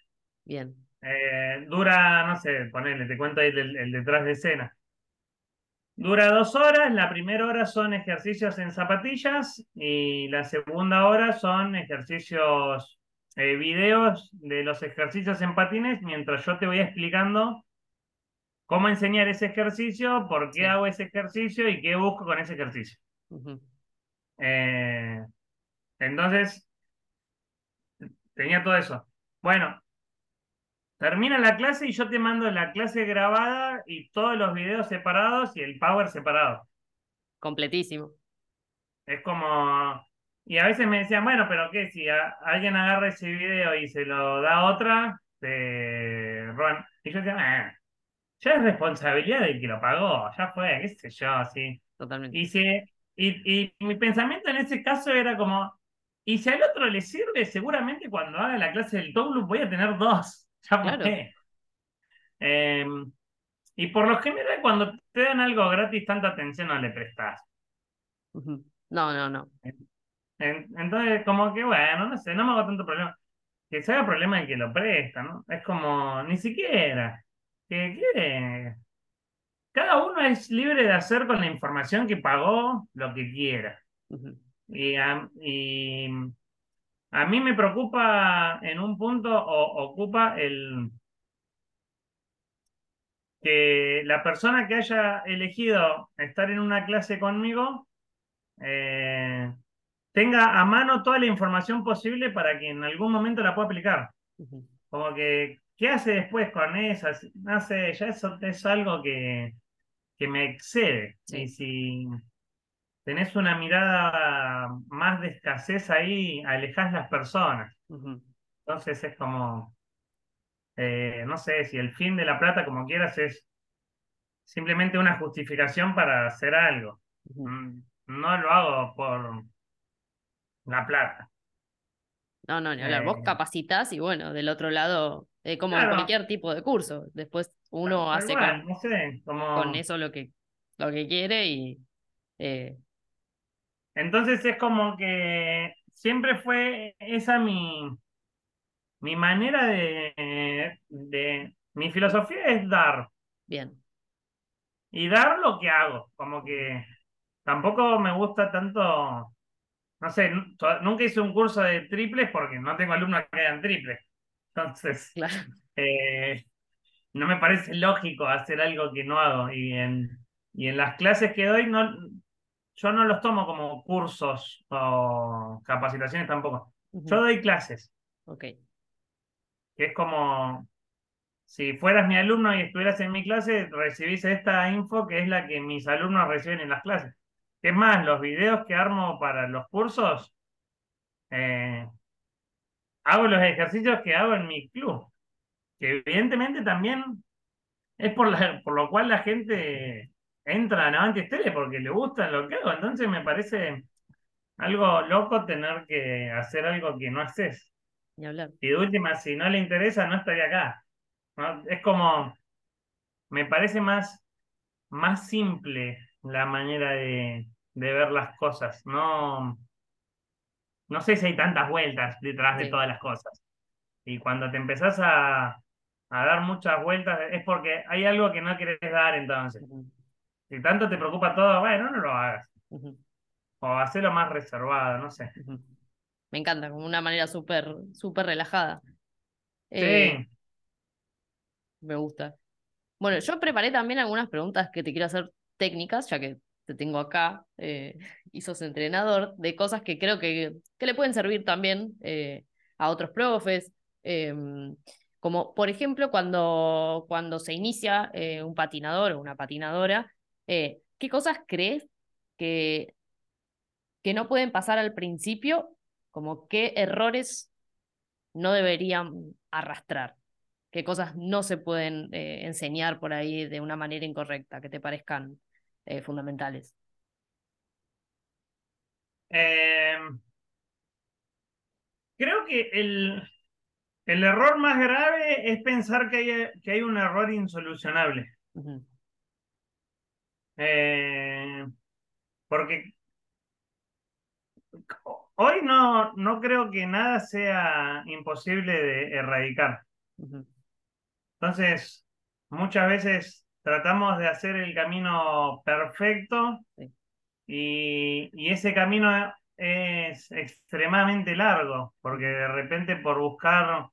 [0.44, 0.76] Bien.
[1.02, 4.76] Eh, dura, no sé, ponele, te cuento ahí el, el detrás de escena.
[5.98, 11.76] Dura dos horas, la primera hora son ejercicios en zapatillas y la segunda hora son
[11.76, 13.00] ejercicios,
[13.36, 17.64] eh, videos de los ejercicios en patines, mientras yo te voy explicando
[18.66, 20.66] cómo enseñar ese ejercicio, por qué Sí.
[20.66, 22.98] hago ese ejercicio y qué busco con ese ejercicio.
[24.38, 25.24] Eh,
[26.00, 26.68] entonces,
[28.34, 29.08] tenía todo eso.
[29.42, 29.82] Bueno,
[30.98, 35.56] termina la clase y yo te mando la clase grabada y todos los videos separados
[35.56, 36.68] y el power separado.
[37.40, 38.12] Completísimo.
[39.06, 40.04] Es como...
[40.46, 41.90] Y a veces me decían, bueno, pero ¿qué?
[41.90, 46.86] Si a- alguien agarra ese video y se lo da a otra, te roban.
[47.04, 47.74] Y yo decía, "Ah,
[48.42, 51.82] ya es responsabilidad del que lo pagó, ya fue, qué sé yo, así.
[51.98, 52.38] Totalmente.
[52.38, 52.62] Y, si,
[53.16, 55.74] y, y mi pensamiento en ese caso era como,
[56.26, 59.70] y si al otro le sirve, seguramente cuando haga la clase del Toglu voy a
[59.70, 60.44] tener dos.
[60.70, 61.06] Ya Claro.
[62.40, 62.86] Eh,
[63.76, 67.42] y por lo general, cuando te dan algo gratis, tanta atención no le prestas.
[68.90, 69.50] No, no, no.
[70.40, 73.18] En- entonces, como que bueno, no sé, no me hago tanto problema.
[73.70, 75.46] Que se haga problema el que lo presta, ¿no?
[75.50, 77.24] Es como, ni siquiera.
[77.70, 78.78] Que quiere.
[79.72, 83.80] Cada uno es libre de hacer con la información que pagó lo que quiera.
[84.68, 86.08] Y a, y
[87.12, 90.92] a mí me preocupa en un punto, o ocupa el
[93.42, 97.88] que la persona que haya elegido estar en una clase conmigo
[98.62, 99.54] eh,
[100.16, 104.10] tenga a mano toda la información posible para que en algún momento la pueda aplicar.
[104.90, 107.28] Como que, ¿qué hace después con esas?
[107.36, 109.54] No sé, ya eso es algo que,
[110.18, 111.18] que me excede.
[111.26, 111.44] Sí.
[111.44, 112.08] Y si
[113.04, 117.78] tenés una mirada más de escasez ahí, alejás las personas.
[118.66, 119.76] Entonces es como,
[120.78, 123.46] eh, no sé, si el fin de la plata, como quieras, es
[124.46, 127.02] simplemente una justificación para hacer algo.
[127.36, 129.44] Mm, No lo hago por
[130.66, 131.32] la plata.
[132.48, 133.04] No, no, ni hablar.
[133.04, 133.24] Vos Eh.
[133.24, 137.06] capacitas y bueno, del otro lado eh, como en cualquier tipo de curso.
[137.14, 139.46] Después uno hace con, no sé, como...
[139.56, 140.32] con, eso lo que,
[140.78, 141.80] lo que quiere y...
[142.38, 142.78] Eh,
[143.96, 147.98] Entonces es como que siempre fue esa mi,
[149.00, 150.14] mi manera de,
[150.90, 151.56] de...
[151.74, 153.10] Mi filosofía es dar.
[153.48, 153.82] Bien.
[154.92, 156.84] Y dar lo que hago, como que
[157.44, 159.35] tampoco me gusta tanto
[160.06, 160.30] no sé,
[160.84, 164.00] nunca hice un curso de triples porque no tengo alumnos que hagan triples.
[164.54, 165.12] Entonces,
[165.76, 166.46] eh,
[167.14, 169.52] no me parece lógico hacer algo que no hago.
[169.52, 170.16] Y en,
[170.54, 171.92] y en las clases que doy, no,
[172.76, 176.72] yo no los tomo como cursos o capacitaciones tampoco.
[176.92, 177.92] Yo doy clases.
[178.26, 178.42] Ok.
[179.76, 180.70] Que es como,
[181.46, 185.48] si fueras mi alumno y estuvieras en mi clase, recibís esta info que es la
[185.48, 187.16] que mis alumnos reciben en las clases.
[187.66, 190.32] Es más, los videos que armo para los cursos,
[191.32, 191.90] eh,
[193.04, 195.12] hago los ejercicios que hago en mi club,
[195.80, 197.24] que evidentemente también
[197.98, 200.12] es por, por lo cual la gente
[200.46, 202.72] entra a Avanti Tele porque le gusta lo que hago.
[202.72, 203.84] Entonces me parece
[204.58, 207.74] algo loco tener que hacer algo que no haces.
[208.16, 208.52] Y hablar.
[208.62, 210.86] Y de última, si no le interesa, no estaría acá.
[211.68, 212.32] Es como,
[213.32, 214.24] me parece más,
[214.92, 218.82] más simple la manera de, de ver las cosas.
[218.86, 219.58] No,
[220.88, 223.44] no sé si hay tantas vueltas detrás de todas las cosas.
[224.06, 225.48] Y cuando te empezás a,
[226.10, 229.64] a, dar muchas vueltas es porque hay algo que no querés dar entonces.
[230.50, 232.48] Si tanto te preocupa todo, bueno, no lo hagas.
[233.60, 235.32] O hacerlo más reservado, no sé.
[236.32, 238.82] Me encanta, como una manera súper, súper relajada.
[239.72, 239.82] Sí.
[239.82, 240.30] Eh,
[241.82, 242.36] me gusta.
[243.00, 247.00] Bueno, yo preparé también algunas preguntas que te quiero hacer técnicas, ya que te tengo
[247.00, 247.98] acá eh,
[248.32, 252.46] y sos entrenador, de cosas que creo que, que le pueden servir también eh,
[252.78, 253.72] a otros profes.
[254.04, 254.76] Em,
[255.20, 260.12] como por ejemplo cuando, cuando se inicia eh, un patinador o una patinadora,
[260.46, 261.88] ¿qué cosas crees
[262.38, 262.94] que,
[264.04, 265.70] que no pueden pasar al principio?
[266.12, 267.50] Como qué errores
[268.34, 270.16] no deberían arrastrar,
[270.70, 275.40] qué cosas no se pueden enseñar por ahí de una manera incorrecta, que te parezcan
[275.86, 276.76] eh, fundamentales?
[279.30, 280.20] Em,
[282.18, 283.24] creo que el,
[284.06, 288.30] el, error más grave es pensar que hay, que hay un error insolucionable.
[290.58, 291.66] Eh,
[292.48, 292.94] porque
[295.36, 299.82] hoy no, no creo que nada sea imposible de erradicar.
[301.40, 302.06] Entonces,
[302.50, 306.60] muchas veces tratamos de hacer el camino perfecto
[307.48, 313.88] y, ese camino es extremadamente largo, porque de repente por buscar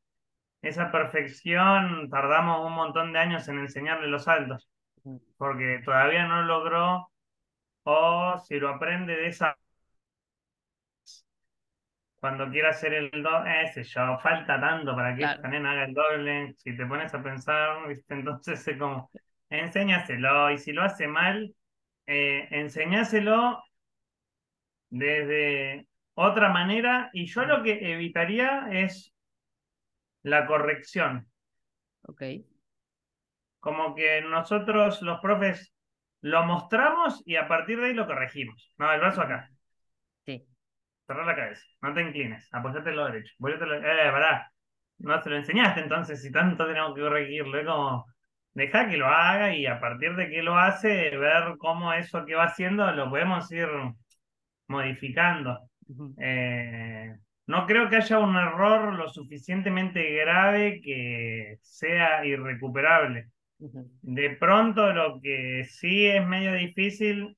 [0.61, 4.69] esa perfección tardamos un montón de años en enseñarle los saltos,
[5.39, 7.11] porque todavía no logró
[7.85, 9.57] o si lo aprende de esa
[12.21, 15.95] cuando quiera hacer el doble, ese yo, falta tanto para que esta nena haga el
[15.95, 18.15] doble, si te pones a pensar, ¿viste?
[18.15, 19.11] entonces es como,
[19.53, 20.51] enséñaselo.
[20.51, 21.55] Y si lo hace mal,
[22.07, 23.63] eh, enséñaselo
[24.91, 27.11] desde otra manera.
[27.13, 29.15] Y yo lo que evitaría es
[30.23, 31.29] la corrección.
[32.03, 32.23] Ok.
[33.61, 35.73] Como que nosotros, los profes,
[36.21, 38.73] lo mostramos y a partir de ahí lo corregimos.
[38.79, 39.51] No, el brazo acá.
[40.25, 40.47] Sí.
[41.07, 41.65] Cerrar la cabeza.
[41.81, 42.49] No te inclines.
[42.53, 43.35] Apoyate lo derecho.
[43.39, 43.75] Lo...
[43.75, 44.51] Eh, pará.
[44.99, 47.59] No te lo enseñaste entonces si tanto tenemos que corregirlo.
[47.59, 48.07] Es como
[48.55, 52.35] deja que lo haga y a partir de que lo hace, ver cómo eso que
[52.35, 53.69] va haciendo lo podemos ir
[54.69, 55.59] modificando.
[56.19, 57.15] Eh,
[57.47, 63.29] no creo que haya un error lo suficientemente grave que sea irrecuperable.
[63.59, 67.37] De pronto lo que sí es medio difícil,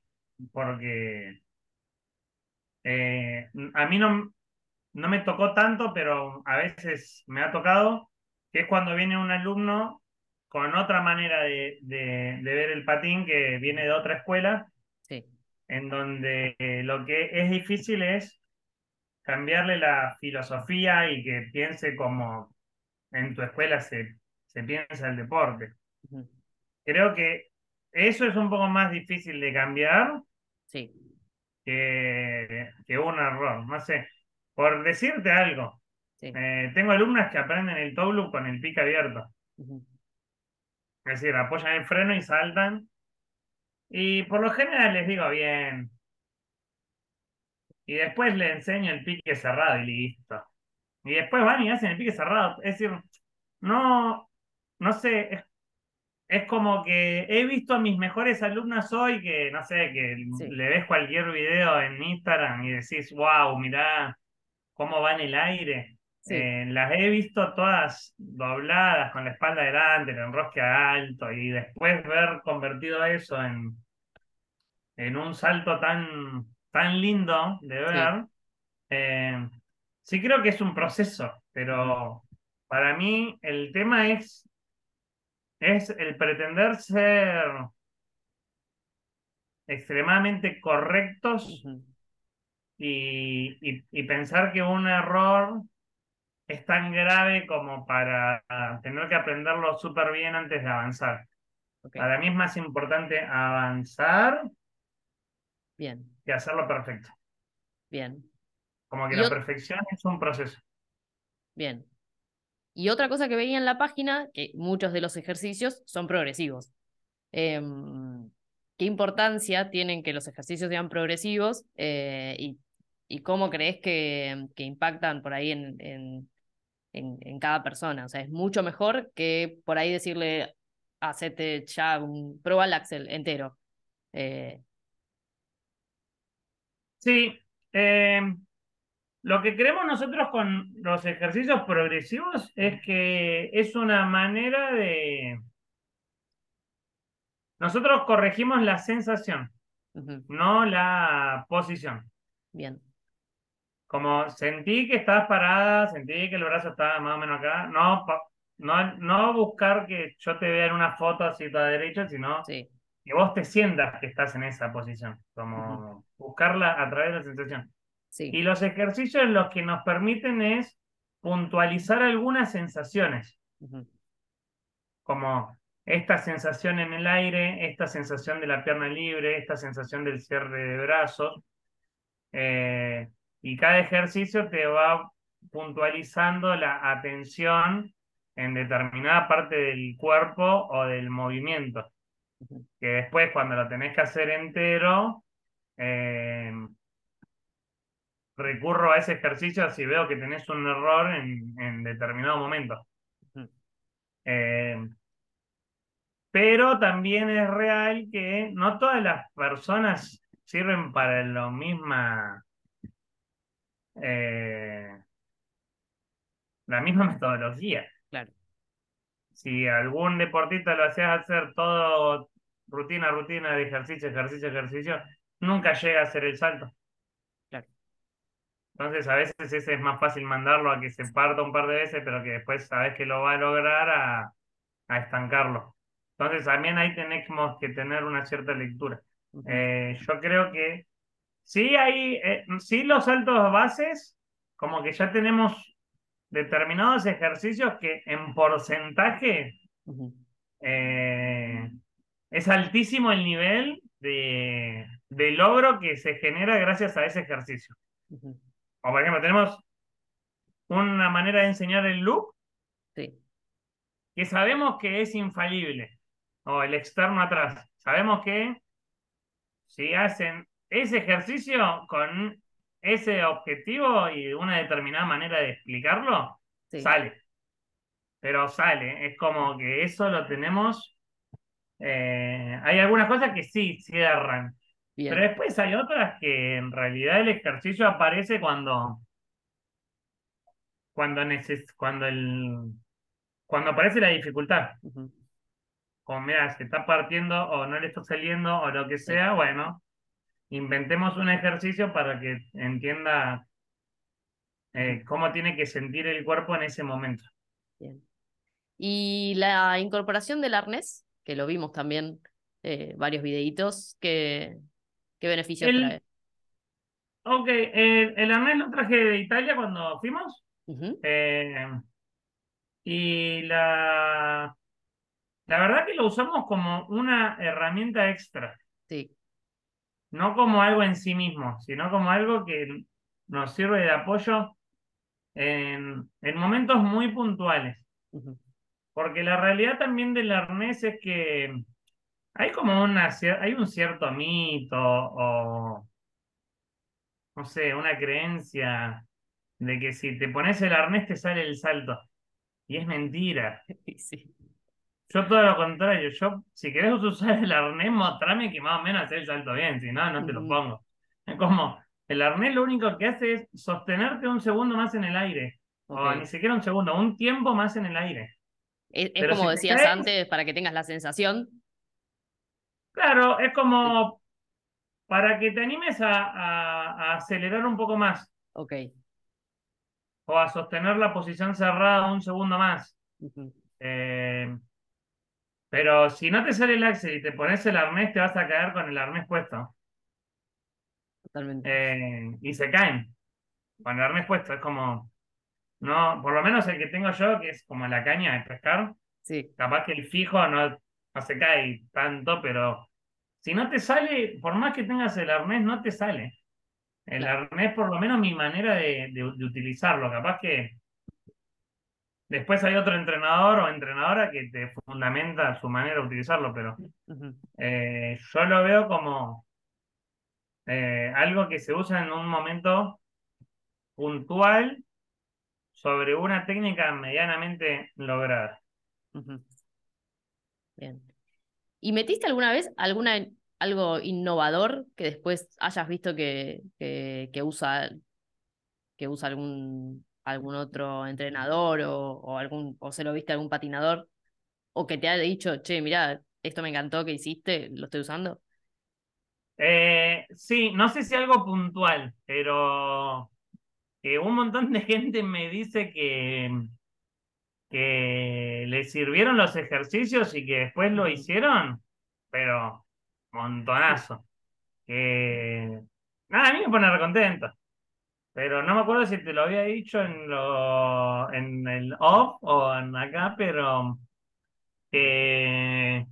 [0.53, 1.41] porque
[2.85, 4.33] eh, a mí no,
[4.93, 8.11] no me tocó tanto, pero a veces me ha tocado,
[8.53, 10.03] que es cuando viene un alumno
[10.55, 14.69] con otra manera de, ver el patín que viene de otra escuela,
[15.01, 15.27] sí.
[15.67, 18.41] en donde eh, lo que es difícil es
[19.23, 22.55] cambiarle la filosofía y que piense como
[23.11, 24.15] en tu escuela se,
[24.47, 25.73] se piensa el deporte.
[26.85, 27.49] Creo que
[27.91, 30.21] eso es un poco más difícil de cambiar
[30.67, 30.95] sí.
[31.65, 33.67] que, que un error.
[33.67, 34.07] No sé,
[34.55, 35.83] por decirte algo,
[36.21, 39.35] eh, tengo alumnas que aprenden el toe con el pico abierto.
[41.05, 42.89] Es decir, apoyan el freno y saltan.
[43.89, 45.91] Y por lo general les digo bien.
[47.87, 50.43] Y después les enseño el pique cerrado y listo.
[51.05, 52.63] Y después van y hacen el pique cerrado.
[52.63, 52.99] Es decir,
[53.61, 54.31] no,
[54.79, 55.45] no sé, es,
[56.29, 60.49] es como que he visto a mis mejores alumnas hoy que, no sé, que Sí.
[60.51, 64.19] le ves cualquier video en Instagram y decís, wow, mirá
[64.75, 65.94] cómo va en el aire.
[66.25, 66.35] Sí.
[66.35, 72.03] Eh, las he visto todas dobladas, con la espalda delante, el enrosque alto, y después
[72.07, 73.77] ver convertido eso en,
[74.97, 78.25] en un salto tan, tan lindo de ver.
[78.91, 79.49] eh,
[80.03, 82.25] sí creo que es un proceso, pero
[82.69, 84.49] para mí el tema es,
[85.59, 87.51] es el pretender ser
[89.67, 91.69] extremadamente correctos
[92.79, 95.63] y- y pensar que un error
[96.47, 98.43] es tan grave como para
[98.83, 101.27] tener que aprenderlo súper bien antes de avanzar.
[101.93, 104.43] Para mí es más importante avanzar
[105.77, 107.09] Bien, que hacerlo perfecto.
[107.91, 108.25] bien,
[108.89, 110.59] Como que Y la perfección es un proceso.
[111.55, 111.85] bien.
[112.77, 116.73] Y otra cosa que veía en la página, que muchos de los ejercicios son progresivos.
[117.33, 118.31] Em,
[118.77, 122.59] ¿qué importancia tienen que los ejercicios sean progresivos eh, y,
[123.09, 126.31] y cómo crees que, que impactan por ahí en, en,
[126.95, 128.07] en, en cada persona?
[128.07, 130.55] O sea, es mucho mejor que por ahí decirle,
[131.01, 133.59] hacete ya un, prueba el Axel entero.
[134.13, 134.63] Eh,
[137.05, 137.39] Sí,
[137.75, 138.35] eh,
[139.25, 145.39] lo que creemos nosotros con los ejercicios progresivos es que es una manera de...
[147.59, 149.53] Nosotros corregimos la sensación,
[150.29, 152.11] no la posición.
[152.53, 152.81] bien,
[153.95, 157.69] Como sentí que estabas parada, sentí que el brazo estaba más o menos acá.
[157.69, 158.05] No,
[158.59, 162.69] no, no buscar que yo te vea en una foto así toda derecha, sino sí,
[163.05, 165.21] que vos te sientas que estás en esa posición.
[165.33, 167.73] Como buscarla a través de la sensación.
[168.09, 170.77] sí, Y los ejercicios lo que nos permiten es
[171.21, 173.39] puntualizar algunas sensaciones,
[175.05, 180.21] como esta sensación en el aire, esta sensación de la pierna libre, esta sensación del
[180.21, 181.45] cierre de brazos.
[182.33, 183.09] Eh,
[183.45, 185.13] y cada ejercicio te va
[185.53, 187.93] puntualizando la atención
[188.37, 191.93] en determinada parte del cuerpo o del movimiento,
[192.81, 195.25] que después cuando lo tenés que hacer entero,
[195.77, 196.55] eh,
[198.39, 202.87] recurro a ese ejercicio si veo que tenés un error en, en determinado momento.
[204.25, 204.89] Eh,
[206.31, 212.44] pero también es real que no todas las personas sirven para lo misma,
[213.97, 214.89] eh,
[216.67, 217.87] la misma metodología.
[218.11, 218.33] claro,
[219.35, 222.31] Si algún deportista lo hacías hacer todo
[222.69, 225.03] rutina, rutina de ejercicio, ejercicio, ejercicio,
[225.41, 226.73] nunca llega a hacer el salto.
[227.51, 227.67] claro,
[228.79, 231.77] Entonces a veces ese es más fácil mandarlo a que se parta un par de
[231.77, 234.33] veces, pero que después sabes que lo va a lograr a,
[234.89, 235.77] a estancarlo.
[236.19, 239.01] Entonces también ahí tenemos que tener una cierta lectura.
[239.47, 240.87] Eh, yo creo que
[241.45, 244.19] sí hay, eh, sí los saltos bases,
[244.57, 245.77] como que ya tenemos
[246.31, 249.61] determinados ejercicios que en porcentaje
[250.61, 251.71] eh,
[252.31, 257.77] es altísimo el nivel de, de logro que se genera gracias a ese ejercicio.
[258.11, 259.59] O por ejemplo, tenemos
[260.69, 262.35] una manera de enseñar el loop
[262.95, 263.19] sí,
[264.15, 265.99] que sabemos que es infalible,
[266.45, 267.69] o el externo atrás.
[267.77, 268.57] Sabemos que
[269.67, 270.47] si hacen
[270.83, 272.37] ese ejercicio con
[272.83, 277.23] ese objetivo y de una determinada manera de explicarlo, sí, sale.
[278.21, 280.97] Pero sale, es como que eso lo tenemos.
[281.81, 284.55] eh, hay algunas cosas que sí cierran,
[285.09, 289.01] pero después hay otras que en realidad el ejercicio aparece cuando,
[290.93, 292.73] cuando, neces cuando, el,
[293.47, 294.71] cuando aparece la dificultad.
[296.05, 299.07] Como mira, se está partiendo o no le está saliendo o lo que Sí.
[299.07, 299.83] sea, bueno,
[300.51, 303.47] inventemos un ejercicio para que entienda
[304.75, 307.25] eh, cómo tiene que sentir el cuerpo en ese momento.
[307.79, 308.03] bien.
[308.79, 312.21] Y la incorporación del arnés, que lo vimos también
[312.63, 314.61] eh, varios videitos, ¿qué,
[315.21, 316.03] qué beneficios El- trae?
[317.27, 320.45] Ok, el, el arnés lo traje de Italia cuando fuimos.
[321.03, 321.69] Eh,
[322.85, 324.57] y la,
[325.47, 328.57] la verdad que lo usamos como una herramienta extra,
[328.89, 329.11] Sí,
[330.15, 332.85] no como algo en sí mismo, sino como algo que
[333.27, 334.57] nos sirve de apoyo
[335.35, 337.77] en, en momentos muy puntuales.
[338.93, 341.65] Porque la realidad también del arnés es que
[342.35, 343.11] hay como una,
[343.41, 345.89] hay un cierto mito o,
[347.37, 349.05] no sé, una creencia
[349.59, 351.99] de que si te pones el arnés te sale el salto.
[352.69, 353.63] Y es mentira.
[353.99, 354.35] Sí.
[355.11, 359.03] Yo todo lo contrario, yo, si querés usar el arnés, mostrame que más o menos
[359.05, 360.85] haces el salto bien, si no, no te lo pongo.
[361.27, 361.79] Es como,
[362.09, 366.13] el arnés lo único que hace es sostenerte un segundo más en el aire, o
[366.15, 368.35] ni siquiera un segundo, un tiempo más en el aire.
[368.91, 371.49] Es, como si decías caes- antes, para que tengas la sensación.
[372.93, 374.21] Claro, es como
[375.07, 378.73] para que te animes a, a- a acelerar un poco más, Ok.
[380.27, 382.97] o a sostener la posición cerrada un segundo más.
[383.81, 384.57] Eh,
[385.75, 388.47] pero si no te sale el axel y te pones el arnés, te vas a
[388.49, 389.75] caer con el arnés puesto.
[391.23, 391.77] Totalmente.
[391.93, 393.15] Eh, y se caen
[393.83, 394.55] con el arnés puesto.
[394.55, 395.11] Es como,
[395.81, 398.95] no, por lo menos el que tengo yo, que es como la caña de pescar,
[399.23, 400.71] Sí, capaz que el fijo no,
[401.15, 402.89] no se cae tanto, pero
[403.43, 406.35] si no te sale, por más que tengas el arnés, no te sale.
[407.07, 407.29] El Claro.
[407.29, 410.73] arnés, por lo menos mi manera de, de- de utilizarlo, capaz que
[412.35, 416.77] después hay otro entrenador o entrenadora que te fundamenta su manera de utilizarlo, pero
[417.59, 419.47] eh, yo lo veo como
[420.67, 423.01] eh, algo que se usa en un momento
[423.95, 424.83] puntual
[425.73, 428.59] sobre una técnica medianamente lograda.
[430.77, 431.01] Bien.
[431.81, 433.27] ¿Y metiste alguna vez alguna,
[433.61, 437.91] algo innovador que después hayas visto que, que, que usa,
[438.97, 443.49] que usa algún, algún otro entrenador o, o algún, o se lo viste a algún
[443.51, 444.09] patinador?
[444.73, 448.41] O que te ha dicho, che, mirá, esto me encantó que hiciste, lo estoy usando.
[449.57, 453.31] Eh, sí, no sé si algo puntual, pero
[454.03, 456.51] que un montón de gente me dice que,
[457.71, 461.83] que le sirvieron los ejercicios y que después lo hicieron,
[462.31, 462.87] pero
[463.33, 464.25] montonazo.
[464.87, 465.81] Que
[466.29, 467.53] nada, a mí me pone recontento.
[468.35, 472.67] Pero no me acuerdo si te lo había dicho en lo, en el off o
[472.69, 473.97] acá, pero
[474.91, 476.05] que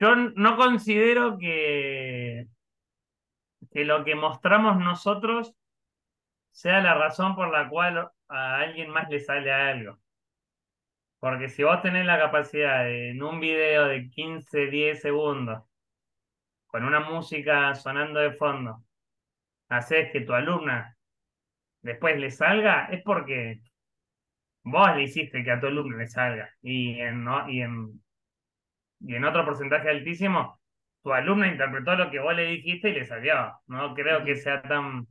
[0.00, 2.46] yo no considero que,
[3.70, 5.54] que lo que mostramos nosotros
[6.50, 9.98] sea la razón por la cual a alguien más le sale algo.
[11.20, 15.62] Porque si vos tenés la capacidad de, en un video de 15, 10 segundos,
[16.68, 18.82] con una música sonando de fondo,
[19.68, 20.96] haces que tu alumna
[21.82, 23.60] después le salga, es porque
[24.64, 26.48] vos le hiciste que a tu alumno le salga.
[26.62, 27.48] Y en, ¿no?
[27.50, 28.00] y en,
[29.00, 30.60] y en otro porcentaje altísimo,
[31.02, 33.34] tu alumna interpretó lo que vos le dijiste y le salió.
[33.66, 35.06] No creo que sea tan,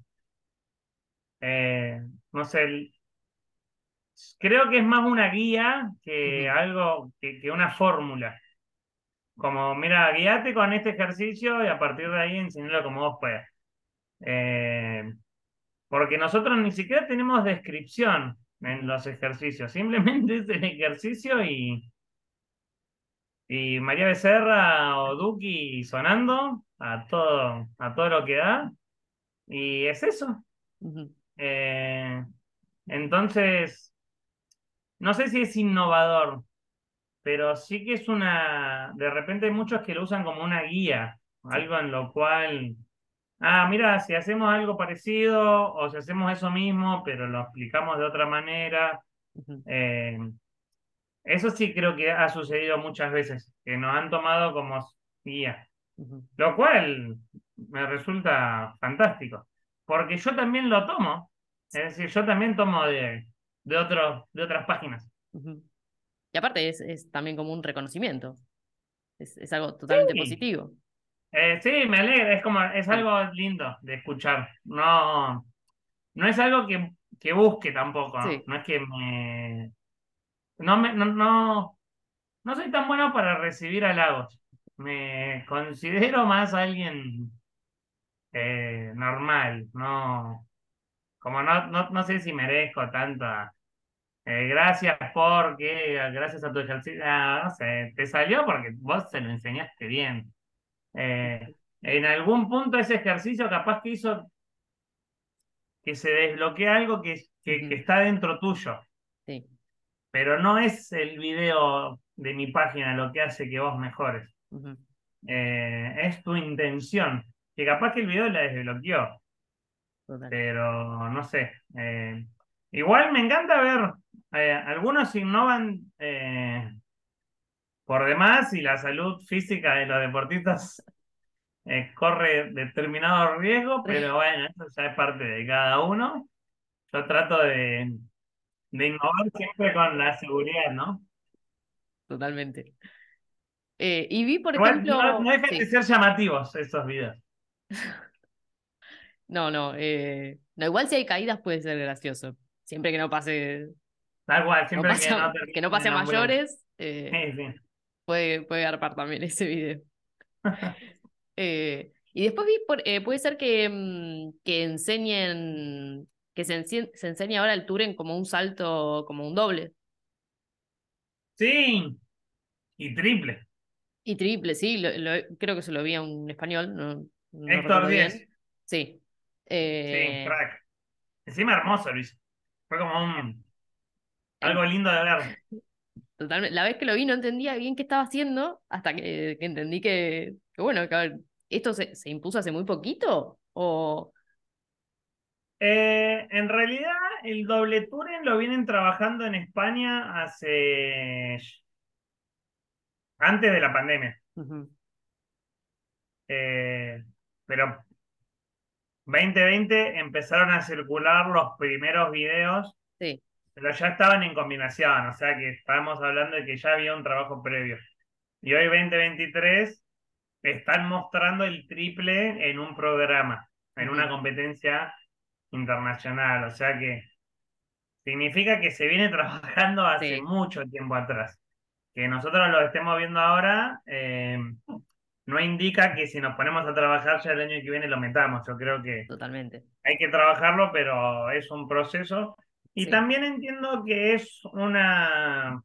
[1.42, 2.02] eh,
[2.32, 2.94] no sé, el-
[4.40, 8.40] creo que es más una guía que algo, que, que una fórmula.
[9.38, 13.48] Como, mira, guíate con este ejercicio y a partir de ahí enseñalo como vos puedas.
[14.22, 15.14] Eh,
[15.88, 21.90] porque nosotros ni siquiera tenemos descripción en los ejercicios, simplemente es el ejercicio y,
[23.48, 28.72] y María Becerra o Duki sonando a todo, a todo lo que da,
[29.48, 30.44] y es eso.
[31.38, 32.26] Eh,
[32.88, 33.94] entonces,
[35.00, 36.44] no sé si es innovador,
[37.24, 41.20] pero sí que es una, de repente hay muchos que lo usan como una guía,
[41.44, 42.76] algo en lo cual,
[43.40, 48.06] ah, mira, si hacemos algo parecido o si hacemos eso mismo, pero lo explicamos de
[48.06, 49.00] otra manera.
[49.66, 50.18] Eh,
[51.24, 54.80] eso sí creo que ha sucedido muchas veces, que nos han tomado como
[55.24, 55.68] guía,
[56.38, 57.18] lo cual
[57.58, 59.46] me resulta fantástico,
[59.86, 61.30] porque yo también lo tomo,
[61.74, 63.28] es decir, yo también tomo de,
[63.64, 65.12] de, otros, de otras páginas.
[65.34, 68.38] Y aparte es, es también como un reconocimiento.
[69.20, 70.20] Es, es algo totalmente Sí.
[70.20, 70.72] positivo.
[71.40, 74.50] Eh, sí, me alegra, es como, es algo lindo de escuchar.
[74.64, 75.46] No,
[76.16, 78.22] no es algo que, que busque tampoco.
[78.24, 78.44] Sí.
[78.48, 79.72] No es que me.
[80.60, 81.78] No, me, no, no,
[82.44, 84.40] no soy tan bueno para recibir halagos.
[84.78, 87.32] Me considero más alguien
[88.34, 89.68] eh, normal.
[89.74, 90.48] No,
[91.20, 93.54] como no, no, no sé si merezco tanta.
[94.26, 97.02] eh, gracias porque, gracias a tu ejercicio.
[97.06, 100.34] Ah, no sé, te salió porque vos se lo enseñaste bien.
[101.00, 104.32] Eh, en algún punto ese ejercicio capaz que hizo
[105.86, 107.70] que se desbloquee algo que, que, Ujú.
[107.70, 108.80] que está dentro tuyo,
[109.26, 109.46] Sí.
[110.12, 114.28] pero no es el video de mi página lo que hace que vos mejores.
[115.28, 117.24] Eh, es tu intención,
[117.56, 119.22] que capaz que el video la desbloqueó,
[120.08, 120.30] Total.
[120.30, 121.52] pero no sé.
[121.78, 122.26] Eh,
[122.72, 123.92] igual me encanta ver,
[124.34, 126.77] eh, algunos innovan eh,
[127.88, 130.84] por demás y la salud física de los deportistas
[131.66, 136.28] eh, corre determinado riesgo, pero bueno, eso ya es parte de cada uno.
[136.92, 137.98] Yo trato de,
[138.72, 141.02] de innovar siempre con la seguridad, ¿no?
[142.08, 142.74] Totalmente.
[143.80, 145.02] Eh, y vi, por Igual, ejemplo.
[145.02, 145.60] no, no dejan sí.
[145.60, 147.18] de ser llamativos esos videos.
[149.30, 152.38] No, no, eh, no, igual si hay caídas puede ser gracioso.
[152.64, 153.68] Siempre que no pase,
[154.26, 157.67] Tal cual, no siempre pase que no que no pase a mayores, eh, Sí, sí.
[158.08, 159.82] Puede, puede garpar también ese video.
[161.40, 167.08] Eh, y después vi, por- eh, puede ser que, mm, que enseñen, que se, se
[167.08, 169.74] enseñe ahora el Turing como un salto, como un doble.
[171.36, 171.96] Sí,
[172.78, 173.46] y triple.
[174.04, 177.54] Y triple, sí, lo- lo- creo que se lo vi a un español, no, no
[177.54, 177.88] Héctor.
[177.88, 178.28] Díez.
[178.66, 179.00] Sí.
[179.00, 179.02] Sí,
[179.46, 180.66] Eh, crack.
[181.28, 182.18] Encima hermoso, Luis.
[182.68, 183.46] Fue como un
[184.42, 185.38] algo lindo de ver.
[186.18, 186.56] Totalmente.
[186.56, 189.82] La vez que lo vi no entendía bien qué estaba haciendo hasta que, que entendí
[189.82, 193.40] que, que, bueno, que a ver, ¿esto se, se impuso hace muy poquito?
[193.54, 194.12] ¿O
[195.60, 196.94] Eh, en realidad,
[197.24, 201.38] el doble Turing lo vienen trabajando en España hace
[203.20, 204.20] antes de la pandemia.
[204.36, 204.70] Ujú.
[206.28, 207.04] Eh,
[207.46, 207.84] pero
[209.06, 213.22] 2020 empezaron a circular los primeros videos, Sí,
[213.60, 217.04] pero ya estaban en combinación, o sea que estábamos hablando de que ya había un
[217.04, 217.78] trabajo previo.
[218.42, 219.84] Y hoy 2023
[220.44, 224.94] están mostrando el triple en un programa, en una competencia
[225.52, 227.04] internacional, o sea que
[228.04, 230.22] significa que se viene trabajando hace Sí.
[230.22, 231.40] mucho tiempo atrás.
[231.96, 234.40] Que nosotros lo estemos viendo ahora eh,
[235.26, 238.48] no indica que si nos ponemos a trabajar ya el año que viene lo metamos.
[238.48, 239.64] Yo creo que totalmente.
[239.84, 242.38] hay que trabajarlo, pero es un proceso.
[242.78, 242.92] Y Sí.
[242.92, 245.64] también entiendo que es una,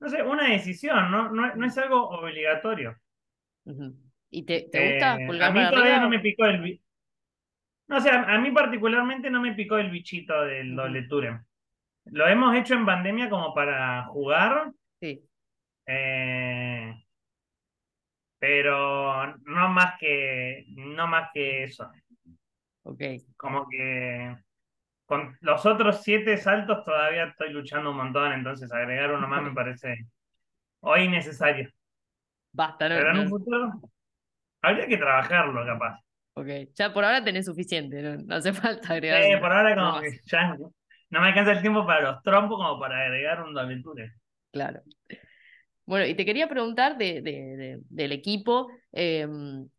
[0.00, 1.30] no sé, una decisión, ¿no?
[1.30, 2.96] No, no es algo obligatorio.
[4.30, 6.80] ¿Y te, te gusta Eh, a mí todavía no me picó el...
[7.86, 11.38] No sé, a, a mí particularmente no me picó el bichito del doble Turing.
[12.06, 15.22] Lo hemos hecho en pandemia como para jugar, Sí,
[15.86, 16.94] eh,
[18.38, 21.90] pero no más que, no más que eso.
[22.84, 23.02] Ok.
[23.36, 24.36] Como que
[25.06, 29.50] con los otros siete saltos todavía estoy luchando un montón, entonces agregar uno más me
[29.54, 30.06] parece
[30.80, 31.70] hoy necesario.
[32.52, 33.72] Basta, no, Pero en un futuro
[34.62, 35.98] habría que trabajarlo, capaz.
[36.34, 36.46] ok.
[36.74, 40.20] Ya por ahora tenés suficiente, no, no hace falta agregar uno- por ahora como que
[40.26, 40.56] ya
[41.10, 44.12] no me alcanza el tiempo para los trompos como para agregar un Turing.
[44.52, 44.82] Claro.
[45.86, 49.26] Bueno, y te quería preguntar de, de- de- del equipo, eh,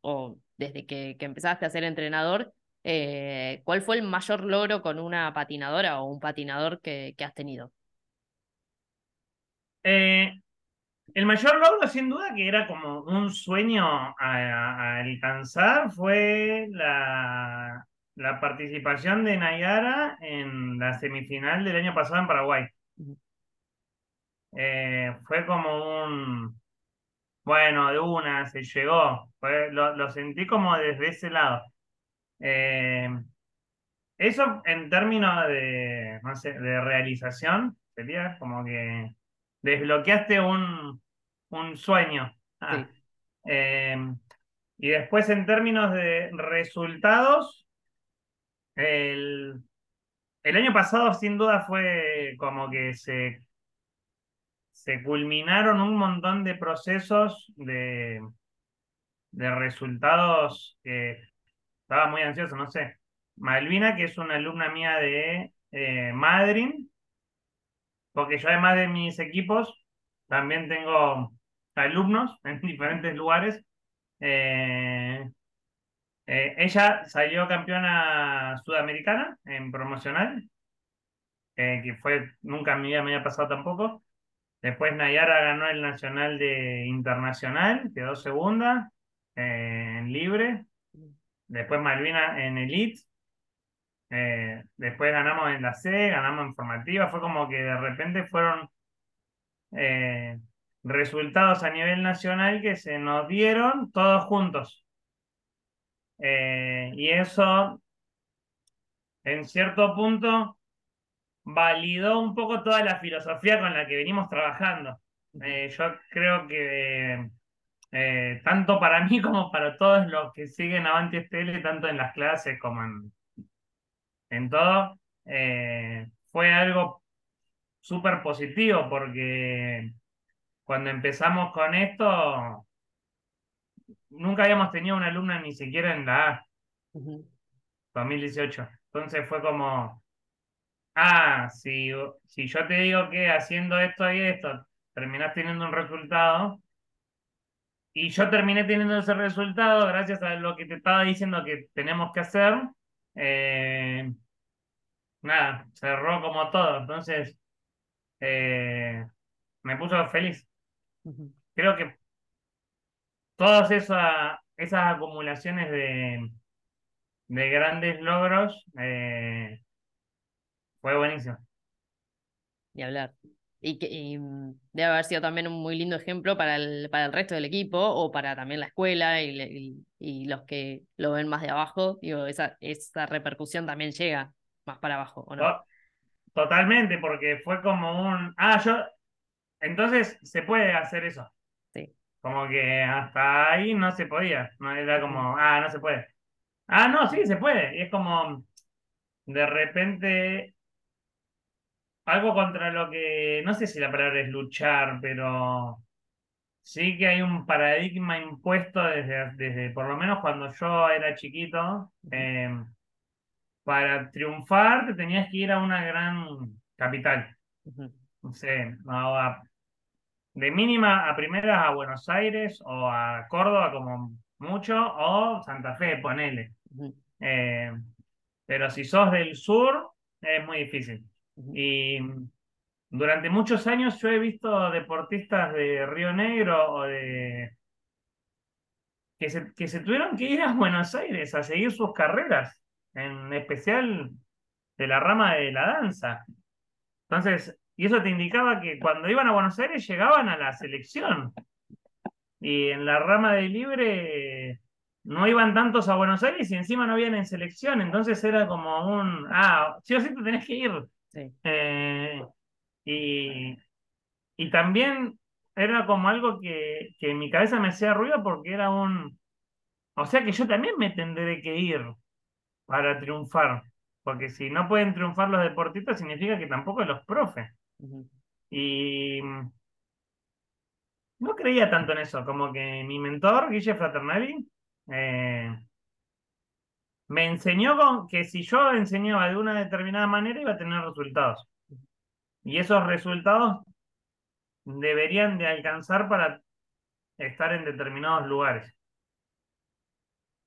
[0.02, 2.54] o desde que, que empezaste a ser entrenador,
[2.86, 7.36] eh, ¿cuál fue el mayor logro con una patinadora o un patinador que, que has
[7.36, 7.74] tenido?
[9.84, 10.32] Eh,
[11.16, 17.86] el mayor logro, sin duda, que era como un sueño a, a alcanzar, fue la,
[18.16, 22.66] la participación de Nayara en la semifinal del año pasado en Paraguay.
[24.58, 26.60] Eh, fue como un,
[27.46, 29.30] bueno, de una, se llegó.
[29.40, 31.64] Fue- lo, lo sentí como desde ese lado.
[32.40, 33.10] Eh,
[34.18, 39.16] eso en términos de, no sé, de realización, sería como que
[39.62, 41.02] desbloqueaste un,
[41.50, 42.34] un sueño.
[42.62, 43.52] Ah, Sí.
[43.52, 43.98] eh,
[44.78, 47.68] y después en términos de resultados,
[48.76, 49.62] el,
[50.44, 53.42] el año pasado sin duda fue como que se,
[54.72, 58.22] se culminaron un montón de procesos de,
[59.32, 61.22] de resultados que
[61.86, 62.98] estaba muy ansioso, no sé.
[63.38, 66.90] Malvina, que es una alumna mía de eh, Madryn,
[68.14, 69.86] porque yo además de mis equipos,
[70.28, 71.32] también tengo
[71.76, 73.64] alumnos en diferentes lugares.
[74.20, 75.30] Eh,
[76.28, 80.50] eh, ella salió campeona sudamericana en promocional,
[81.56, 84.04] que fue, nunca en mi vida me había pasado tampoco.
[84.62, 88.92] Después Nayara ganó el nacional de internacional, quedó segunda
[89.36, 90.66] en libre.
[91.56, 93.02] Después Malvina en elite.
[94.10, 97.10] Eh, después ganamos en la C, ganamos en formativa.
[97.10, 98.70] Fue como que de repente fueron
[99.72, 100.38] eh,
[100.84, 104.86] resultados a nivel nacional que se nos dieron todos juntos.
[106.20, 107.82] Eh, y eso,
[109.24, 110.58] en cierto punto,
[111.46, 115.00] validó un poco toda la filosofía con la que venimos trabajando.
[115.42, 117.30] Eh, yo creo que
[117.96, 122.14] eh, tanto para mí como para todos los que siguen Avanti Estele, tanto en las
[122.14, 123.12] clases como en,
[124.30, 127.04] en todo, eh, fue algo
[127.82, 129.92] súper positivo porque
[130.66, 132.66] cuando empezamos con esto,
[134.10, 136.46] nunca habíamos tenido una alumna ni siquiera en la A,
[136.94, 137.26] Ujú.
[137.94, 138.68] 2018.
[138.94, 140.04] Entonces fue como
[140.96, 141.92] ah, si,
[142.28, 146.62] si yo te digo que haciendo esto y esto terminás teniendo un resultado,
[147.98, 152.12] y yo terminé teniendo ese resultado gracias a lo que te estaba diciendo que tenemos
[152.14, 152.54] que hacer,
[153.16, 154.14] eh,
[155.22, 156.80] nada, cerró como todo.
[156.80, 157.38] Entonces,
[158.20, 159.06] eh,
[159.64, 160.46] me puso feliz.
[161.56, 161.98] Creo que
[163.38, 166.32] todas esas, esas acumulaciones de,
[167.30, 169.64] de grandes logros eh,
[170.82, 171.38] fue buenísimo.
[172.74, 173.14] Y hablar.
[173.68, 177.14] Y, que, mm, debe haber sido también un muy lindo ejemplo para el, para el
[177.14, 181.42] resto del equipo o para también la escuela y, y, los que lo ven más
[181.42, 181.98] de abajo.
[182.00, 184.32] Digo, esa, esa repercusión también llega
[184.68, 185.64] más para abajo, ¿o no?
[186.36, 188.36] Totalmente, porque fue como un.
[188.38, 188.78] Ah, yo.
[189.60, 191.28] Entonces se puede hacer eso.
[191.74, 191.92] Sí.
[192.22, 194.52] Como que hasta ahí no se podía.
[194.60, 196.08] No era como, ah, no se puede.
[196.68, 197.78] Ah, no, sí, se puede.
[197.78, 198.46] Y es como.
[199.26, 200.55] De repente.
[202.06, 203.42] Algo contra lo que.
[203.46, 205.78] No sé si la palabra es luchar, pero.
[206.62, 211.92] Sí que hay un paradigma impuesto desde, desde por lo menos cuando yo era chiquito.
[212.12, 212.50] Eh,
[213.64, 216.26] para triunfar te tenías que ir a una gran
[216.76, 217.36] capital.
[218.22, 218.78] No sé,
[220.34, 225.98] de mínima a primera a Buenos Aires o a Córdoba como mucho, o Santa Fe,
[225.98, 226.54] ponele.
[227.20, 227.72] Eh,
[228.46, 229.92] pero si sos del sur,
[230.22, 231.04] es muy difícil.
[231.54, 232.00] Y
[232.90, 237.58] durante muchos años yo he visto deportistas de Río Negro o de...
[239.18, 242.62] Que se, que se tuvieron que ir a Buenos Aires a seguir sus carreras
[242.94, 244.12] en especial
[244.78, 246.26] de la rama de la danza.
[247.10, 251.34] Entonces, y eso te indicaba que cuando iban a Buenos Aires llegaban a la selección.
[252.40, 254.62] Y en la rama de libre
[255.04, 257.82] no iban tantos a Buenos Aires y encima no habían en selección.
[257.82, 260.72] Entonces era como un, ah, sí o sí te tenés que ir.
[261.44, 262.22] Eh,
[262.86, 263.58] y,
[264.38, 265.20] y también
[265.56, 269.20] era como algo que, que en mi cabeza me hacía ruido porque era un,
[269.96, 271.82] o sea que yo también me tendré que ir
[272.66, 273.64] para triunfar.
[274.04, 277.50] Porque si no pueden triunfar los deportistas, significa que tampoco los profes.
[278.50, 279.22] Y
[281.20, 284.48] no creía tanto en eso, como que mi mentor, Guille Fraternelli,
[284.92, 285.66] eh,
[287.08, 291.48] me enseñó con, que si yo enseñaba de una determinada manera iba a tener resultados.
[292.44, 293.66] Y esos resultados
[294.66, 296.42] deberían de alcanzar para
[297.18, 298.76] estar en determinados lugares.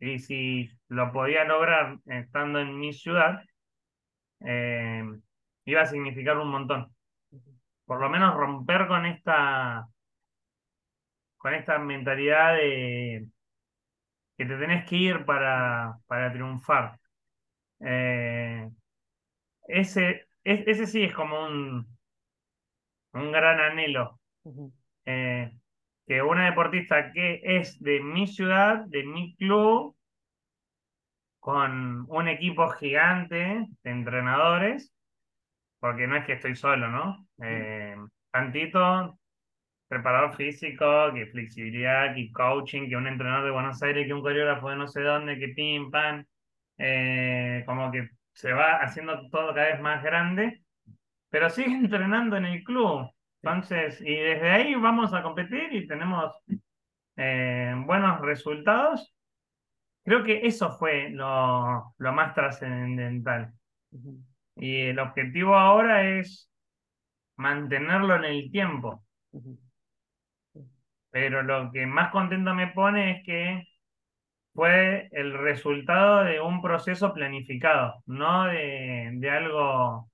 [0.01, 3.43] Y si lo podía lograr estando en mi ciudad,
[4.41, 5.05] eh,
[5.65, 6.95] iba a significar un montón.
[7.85, 9.89] Por lo menos romper con esta,
[11.37, 13.27] con esta mentalidad de
[14.39, 16.99] que te tenés que ir para, para triunfar.
[17.81, 18.69] Eh,
[19.69, 21.87] ese, ese sí es como un,
[23.13, 24.21] un gran anhelo.
[25.05, 25.53] Eh,
[26.07, 29.97] que una deportista que es de mi ciudad, de mi club,
[31.41, 34.93] con un equipo gigante de entrenadores,
[35.81, 37.29] porque no es que estoy solo, ¿no?
[37.43, 37.97] Eh,
[38.31, 39.18] tantito
[39.89, 44.71] preparador físico, que flexibilidad, que coaching, que un entrenador de Buenos Aires, que un coreógrafo
[44.71, 46.25] de no sé dónde, que pim, pam,
[46.79, 50.63] eh, como que se va haciendo todo cada vez más grande,
[51.31, 53.11] pero sigue entrenando en el club.
[53.43, 56.35] Entonces, y desde ahí vamos a competir y tenemos
[57.17, 59.15] eh, buenos resultados
[60.09, 63.53] Creo que eso fue lo, más trascendental.
[64.57, 66.51] Y el objetivo ahora es
[67.37, 69.05] mantenerlo en el tiempo.
[71.21, 73.65] Pero lo que más contento me pone es que
[74.55, 80.09] fue el resultado de un proceso planificado, no de, de algo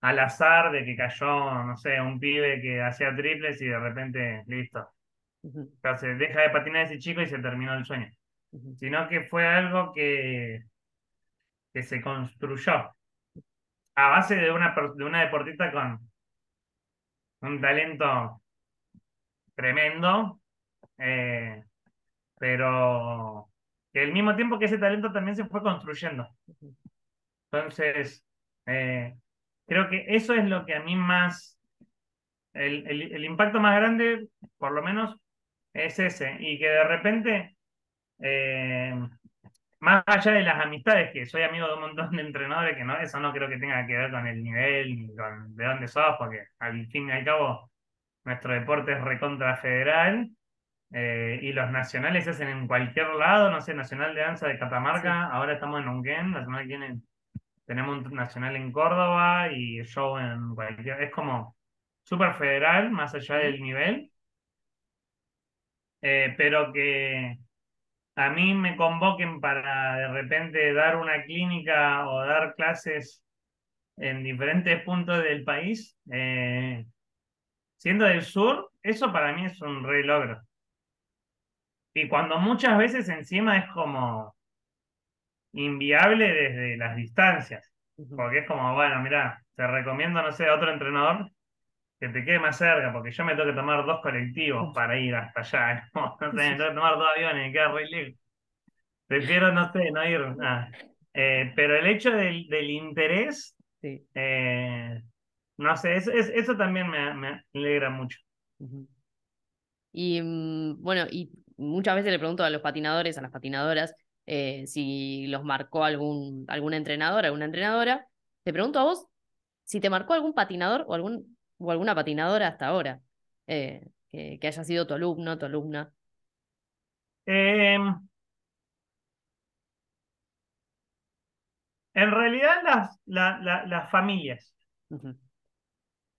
[0.00, 4.42] al azar, de que cayó, no sé, un pibe que hacía triples y de repente,
[4.48, 4.88] listo.
[5.44, 8.10] Entonces deja de patinar ese chico y se terminó el sueño.
[8.78, 10.64] Sino que fue algo que,
[11.72, 12.96] que se construyó
[13.94, 16.00] a base de una, de una deportista con
[17.42, 18.42] un talento
[19.56, 20.40] tremendo,
[20.98, 21.64] eh,
[22.38, 23.48] pero
[23.92, 26.28] que al mismo tiempo que ese talento también se fue construyendo.
[27.50, 28.24] Entonces,
[28.66, 29.16] eh,
[29.66, 31.58] creo que eso es lo que a mí más,
[32.52, 34.28] el, el, impacto más grande,
[34.58, 35.16] por lo menos,
[35.72, 37.56] es ese, y que de repente
[38.20, 38.94] eh,
[39.80, 42.98] más allá de las amistades, que soy amigo de un montón de entrenadores, que no,
[42.98, 46.16] eso no creo que tenga que ver con el nivel ni con de dónde sos,
[46.18, 47.70] porque al fin y al cabo
[48.26, 50.30] nuestro deporte es recontra federal
[50.92, 54.58] eh, y los nacionales se hacen en cualquier lado, no sé, Nacional de Danza de
[54.58, 57.00] Catamarca, ahora estamos en Unquén, la semana que viene
[57.66, 61.02] tenemos un nacional en Córdoba y show en cualquier.
[61.02, 61.56] Es como
[62.02, 64.10] súper federal, más allá del nivel.
[66.02, 67.38] Eh, pero que
[68.16, 73.22] a mí me convoquen para de repente dar una clínica o dar clases
[73.96, 76.86] en diferentes puntos del país, eh,
[77.78, 80.42] siendo del sur, eso para mí es un re logro.
[81.94, 84.36] Y cuando muchas veces encima es como
[85.52, 87.72] inviable desde las distancias,
[88.14, 91.30] porque es como, bueno, mira, te recomiendo, no sé, a otro entrenador
[92.00, 95.14] que te quede más cerca, porque yo me tengo que tomar dos colectivos para ir
[95.14, 95.90] hasta allá.
[95.94, 98.20] No, sé, me tengo que tomar dos aviones, me queda re lejos.
[99.06, 100.20] Prefiero, no sé, no ir.
[101.14, 105.02] Eh, pero el hecho del, del interés, eh,
[105.56, 108.18] no sé, eso, eso también me, me, alegra mucho.
[109.92, 113.94] Y mm, bueno, y muchas veces le pregunto a los patinadores, a las patinadoras,
[114.26, 118.06] eh, si los marcó algún, algún entrenador, alguna entrenadora.
[118.42, 119.06] Te pregunto a vos
[119.64, 123.00] si te marcó algún patinador o algún o alguna patinadora hasta ahora
[123.46, 125.92] eh, que, haya sido tu alumno, tu alumna?
[127.26, 127.94] Em,
[131.94, 134.54] en realidad las, las familias.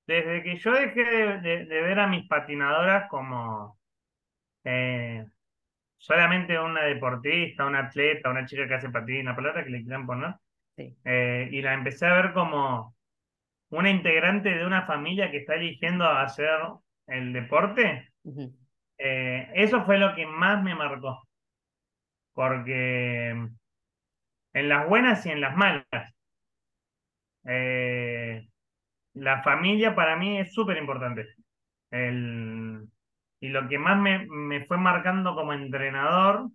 [0.08, 3.78] Desde que yo dejé de, ver a mis patinadoras como
[4.64, 5.26] eh,
[5.97, 10.36] solamente una deportista, una atleta, una chica que hace patina, palabra que le quieran poner,
[10.78, 12.95] eh, y la empecé a ver como
[13.70, 16.49] una integrante de una familia que está eligiendo hacer
[17.08, 18.10] el deporte,
[18.97, 21.22] eh, eso fue lo que más me marcó.
[22.34, 26.16] Porque en las buenas y en las malas,
[27.45, 28.47] eh,
[29.20, 31.28] la familia para mí es súper importante.
[33.39, 36.49] y lo que más me, fue marcando como entrenador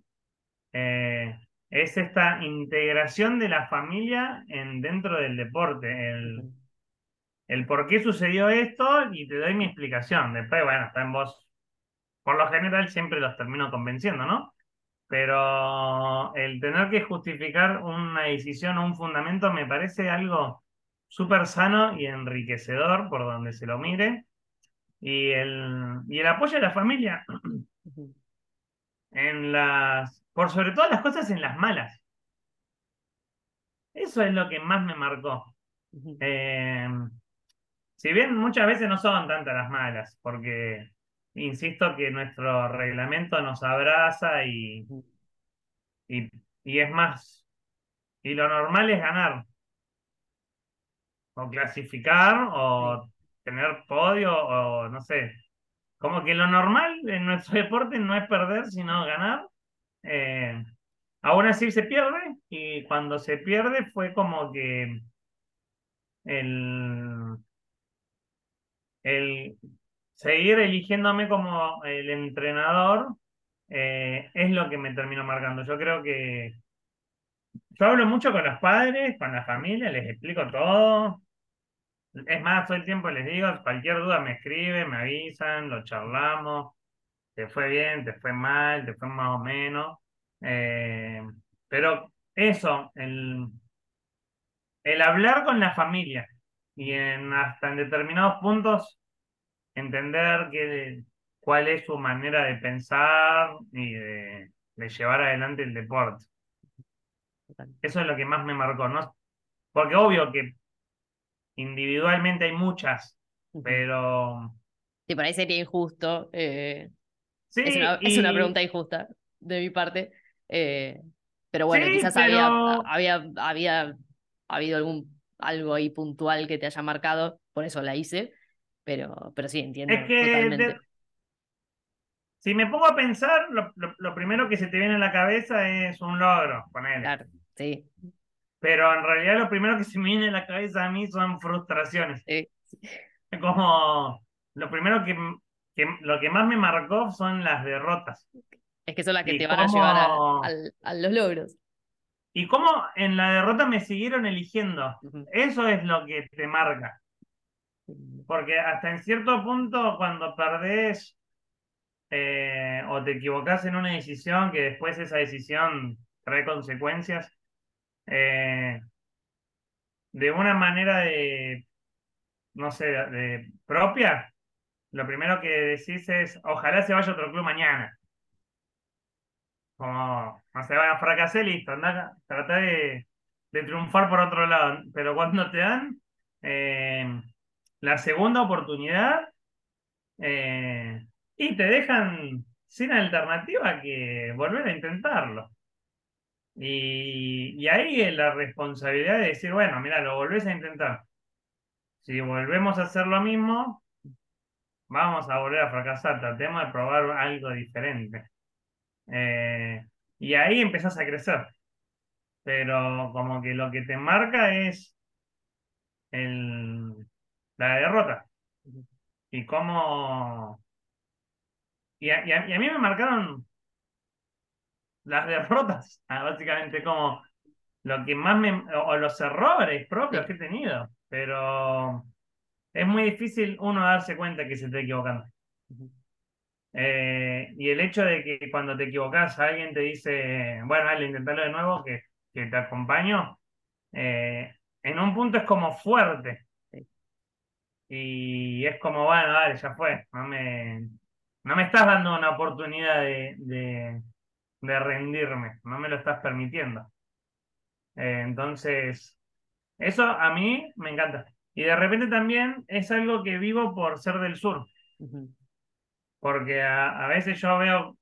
[0.73, 1.35] eh,
[1.69, 6.11] es esta integración de la familia en, dentro del deporte.
[6.11, 6.43] El,
[7.47, 10.33] el por qué sucedió esto y te doy mi explicación.
[10.33, 11.47] Después, bueno, está en vos.
[12.23, 14.53] Por lo general siempre los termino convenciendo, ¿no?
[15.07, 20.62] Pero el tener que justificar una decisión o un fundamento me parece algo
[21.13, 24.25] súper sano y enriquecedor por donde se lo mire.
[24.99, 27.23] Y el, y el apoyo de la familia
[29.11, 32.01] en las, por sobre todas las cosas en las malas.
[33.93, 35.55] Eso es lo que más me marcó.
[36.19, 36.89] Eh,
[37.95, 40.89] si bien muchas veces no son tantas las malas, porque
[41.35, 44.87] insisto que nuestro reglamento nos abraza y,
[46.07, 47.45] y, es más,
[48.23, 49.45] y lo normal es ganar,
[51.35, 53.09] o clasificar, o
[53.43, 55.31] tener podio, o no sé,
[55.99, 59.47] como que lo normal en nuestro deporte no es perder, sino ganar.
[60.03, 60.63] Eh,
[61.23, 65.01] aún así se pierde, y cuando se pierde fue como que
[66.25, 67.37] el
[69.03, 69.57] el
[70.13, 73.15] seguir eligiéndome como el entrenador
[73.69, 75.63] eh, es lo que me terminó marcando.
[75.65, 76.55] Yo creo que
[77.73, 81.21] yo hablo mucho con los padres, con la familia, les explico todo.
[82.27, 86.73] Es más, todo el tiempo les digo, cualquier duda me escriben, me avisan, lo charlamos.
[87.35, 89.97] Te fue bien, te fue mal, te fue más o menos.
[90.41, 91.21] Eh,
[91.67, 93.47] pero eso, el,
[94.83, 96.27] el hablar con la familia,
[96.75, 98.99] y en hasta en determinados puntos
[99.75, 101.03] entender que,
[101.39, 106.25] cuál es su manera de pensar y de, llevar adelante el deporte.
[107.81, 109.15] Eso es lo que más me marcó, ¿no?
[109.71, 110.55] Porque obvio que
[111.55, 113.17] individualmente hay muchas,
[113.63, 114.53] pero...
[115.07, 116.29] Sí, por ahí sería injusto.
[116.31, 116.89] Eh,
[117.49, 119.07] sí, es, una, es, una, pregunta injusta
[119.39, 120.11] de mi parte.
[120.47, 121.01] Eh,
[121.51, 122.47] pero bueno, quizás Había,
[122.85, 123.97] había, había
[124.47, 128.31] habido algún algo ahí puntual que te haya marcado, por eso la hice,
[128.83, 130.77] pero, pero sí, entiendo es que totalmente.
[132.39, 136.01] Si me pongo a pensar, lo, primero que se te viene a la cabeza es
[136.01, 137.01] un logro, poner.
[137.01, 137.25] Claro,
[137.55, 137.85] sí.
[138.59, 141.39] Pero en realidad lo primero que se me viene a la cabeza a mí son
[141.41, 142.23] frustraciones.
[142.25, 142.47] Sí.
[143.41, 145.15] Como lo primero que,
[146.01, 148.29] lo que más me marcó son las derrotas.
[148.85, 149.95] Es que son las que te van a llevar
[150.81, 151.57] a los logros.
[152.33, 154.97] Y cómo en la derrota me siguieron eligiendo.
[155.31, 156.99] Eso es lo que te marca.
[158.25, 161.17] Porque hasta en cierto punto, cuando perdés
[162.09, 167.31] eh, o te equivocás en una decisión, que después esa decisión trae consecuencias,
[168.07, 168.81] eh,
[170.11, 171.65] de una manera de,
[172.53, 174.33] no sé, propia,
[174.91, 177.97] lo primero que decís es, ojalá se vaya otro club mañana
[179.77, 183.07] como, no se van a fracasar, listo, anda, trata de,
[183.51, 185.97] de triunfar por otro lado, pero cuando te dan
[186.41, 187.21] eh,
[187.81, 189.29] la segunda oportunidad
[190.19, 191.05] eh,
[191.37, 195.49] y te dejan sin alternativa que volver a intentarlo.
[196.55, 201.03] Y, y ahí es la responsabilidad de decir, bueno, mira, lo volvés a intentar.
[202.03, 203.83] Si volvemos a hacer lo mismo,
[204.87, 206.19] vamos a volver a fracasar.
[206.19, 208.29] Tratemos de probar algo diferente.
[209.11, 209.85] Eh,
[210.19, 211.47] y ahí empezás a crecer.
[212.43, 214.95] Pero como que lo que te marca es
[216.11, 217.07] el,
[217.57, 218.25] la derrota.
[219.31, 220.61] Y cómo...
[221.99, 223.45] Y a, y a- y a mí me marcaron
[225.05, 227.23] las derrotas, ah, básicamente como
[227.83, 228.51] lo que más me...
[228.51, 230.89] o los errores propios que he tenido.
[231.09, 232.05] Pero
[232.73, 235.25] es muy difícil uno darse cuenta que se está equivocando.
[236.73, 241.43] Eh, y el hecho de que cuando te equivocas alguien te dice, bueno, dale, intentalo
[241.43, 243.37] de nuevo, que, que te acompaño,
[243.91, 246.45] eh, en un punto es como fuerte.
[246.71, 246.87] Sí.
[247.89, 250.07] Y es como, bueno, dale, ya fue.
[250.13, 250.89] No me,
[251.43, 254.01] no me estás dando una oportunidad de, de,
[254.63, 256.91] de rendirme, no me lo estás permitiendo.
[257.95, 259.17] Eh, entonces,
[259.77, 261.25] eso a mí me encanta.
[261.55, 264.65] Y de repente también es algo que vivo por ser del sur.
[266.19, 267.97] Porque a, a veces yo veo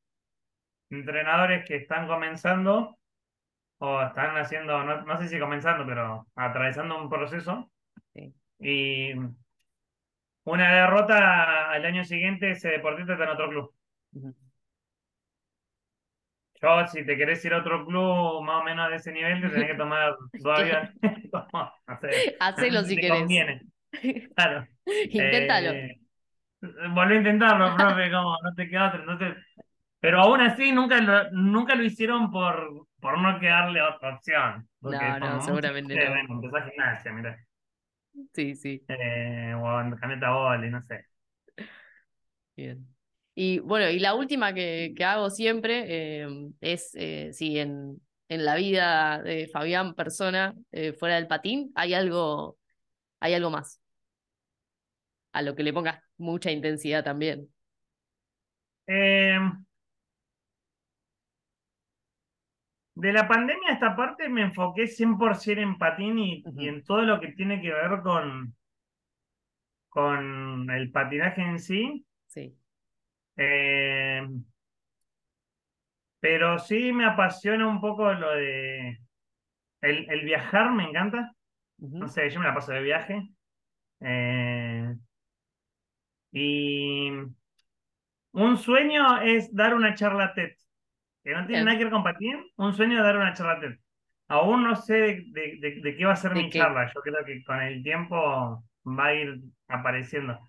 [0.89, 2.97] entrenadores que están comenzando
[3.79, 7.71] o están haciendo, no, no sé si comenzando, pero atravesando un proceso
[8.13, 8.33] Sí.
[8.59, 9.13] y
[10.43, 13.73] una derrota al año siguiente ese deportista está en otro club.
[16.61, 19.49] Yo, si te querés ir a otro club más o menos de ese nivel, te
[19.49, 20.15] tenés que tomar
[22.01, 23.19] sé, Hacelo si te querés.
[23.19, 23.61] conviene.
[24.35, 24.67] Claro.
[24.85, 25.71] Inténtalo.
[25.71, 25.97] Eh,
[26.93, 28.99] volví a intentarlo, profe, como no te queda otra.
[29.01, 29.35] Entonces,
[29.99, 34.67] pero aún así nunca lo, nunca lo hicieron por, por no quedarle otra opción.
[34.81, 36.11] No, no, seguramente gente, no.
[36.11, 37.37] Bueno, empezó a gimnasia, mira.
[38.33, 38.81] Sí, sí.
[38.87, 41.05] Eh, o en caneta vole, no sé.
[42.55, 42.87] Bien.
[43.33, 46.27] Y bueno, y la última que, que hago siempre eh,
[46.61, 51.93] es, eh, si en, en la vida de Fabián persona, eh, fuera del patín, hay
[51.93, 52.57] algo,
[53.19, 53.81] hay algo más.
[55.33, 57.49] A lo que le pongas mucha intensidad también.
[58.87, 59.37] Eh,
[62.95, 67.01] de la pandemia a esta parte me enfoqué 100% en patín y, y en todo
[67.01, 68.55] lo que tiene que ver con,
[69.89, 72.05] con el patinaje en sí.
[72.27, 72.57] Sí.
[73.41, 74.21] Eh,
[76.19, 78.99] pero sí me apasiona un poco lo de
[79.81, 81.33] el, el viajar, me encanta.
[81.99, 83.29] No sé, yo me la paso de viaje.
[84.01, 84.95] Eh,
[86.33, 87.11] y
[88.33, 90.51] un sueño es dar una charla TED,
[91.23, 92.45] que no tiene nada que ver con patín.
[92.57, 93.77] Un sueño es dar una charla TED.
[94.29, 96.59] Aún no sé de, de- de- de qué va a ser ¿De mi qué?
[96.59, 96.91] charla.
[96.93, 100.39] Yo creo que con el tiempo va a ir apareciendo.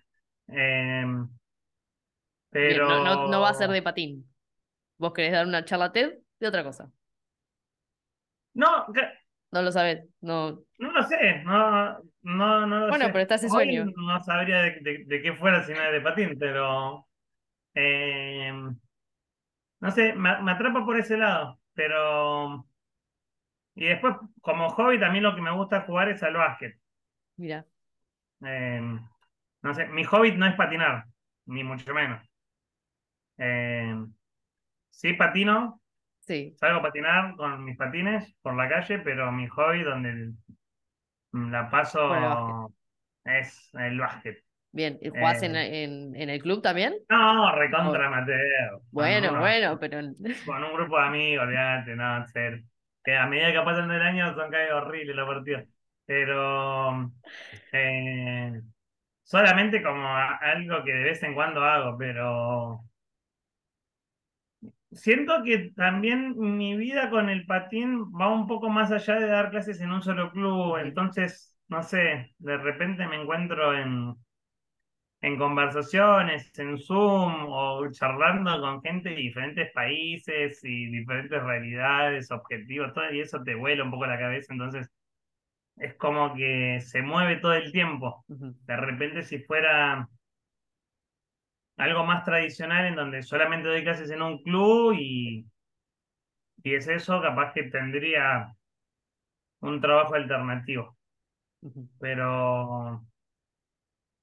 [0.47, 1.05] Eh,
[2.53, 4.29] Bien, no, no, no va a ser de patín.
[4.97, 6.91] Vos querés dar una charla TED de otra cosa.
[8.53, 9.11] no, que-
[9.51, 10.05] No lo sabés.
[10.21, 10.63] No.
[10.79, 13.11] no lo sé, no, no, no lo Bueno, sé.
[13.11, 13.85] pero está ese Hoy sueño.
[13.95, 17.07] no sabría de, de- de qué fuera si no es de patín, pero
[17.75, 18.51] eh,
[19.79, 21.59] no sé, me, me atrapa por ese lado.
[21.73, 22.65] Pero
[23.75, 26.75] y después, como hobby, también lo que me gusta jugar es al básquet.
[27.37, 27.65] Mira.
[28.45, 28.81] Eh,
[29.61, 31.05] no sé, mi hobby no es patinar,
[31.45, 32.21] ni mucho menos.
[33.37, 33.95] Eh,
[34.91, 35.81] sí patino,
[36.21, 36.57] Sí.
[36.57, 40.33] salgo a patinar con mis patines por la calle, pero mi hobby donde
[41.31, 42.37] la paso el
[43.25, 44.43] es el básquet.
[44.71, 44.97] Bien.
[45.01, 46.95] ¿Y ¿Jugás en, Eh, en, en el club también?
[47.09, 48.81] no, recontra amateur.
[48.95, 50.01] Con Bueno, bueno, pero.
[50.43, 52.63] con un grupo de amigos, olvídate, no, serio.
[53.03, 55.63] Que a medida que pasan el año son cada vez horribles los partidos.
[56.05, 57.11] Pero
[57.71, 58.61] eh,
[59.23, 62.81] solamente como algo que de vez en cuando hago, pero
[64.95, 69.51] siento que también mi vida con el patín va un poco más allá de dar
[69.51, 70.77] clases en un solo club.
[70.77, 74.15] Entonces, no sé, de repente me encuentro en,
[75.21, 82.93] en conversaciones, en Zoom o charlando con gente de diferentes países y diferentes realidades, objetivos,
[82.93, 84.51] todo, y eso te vuela un poco la cabeza.
[84.53, 84.89] Entonces,
[85.77, 88.25] es como que se mueve todo el tiempo.
[88.27, 90.09] De repente, si fuera
[91.77, 95.45] algo más tradicional en donde solamente doy clases en un club y,
[96.63, 98.53] y es eso, capaz que tendría
[99.61, 100.97] un trabajo alternativo.
[101.99, 103.05] Pero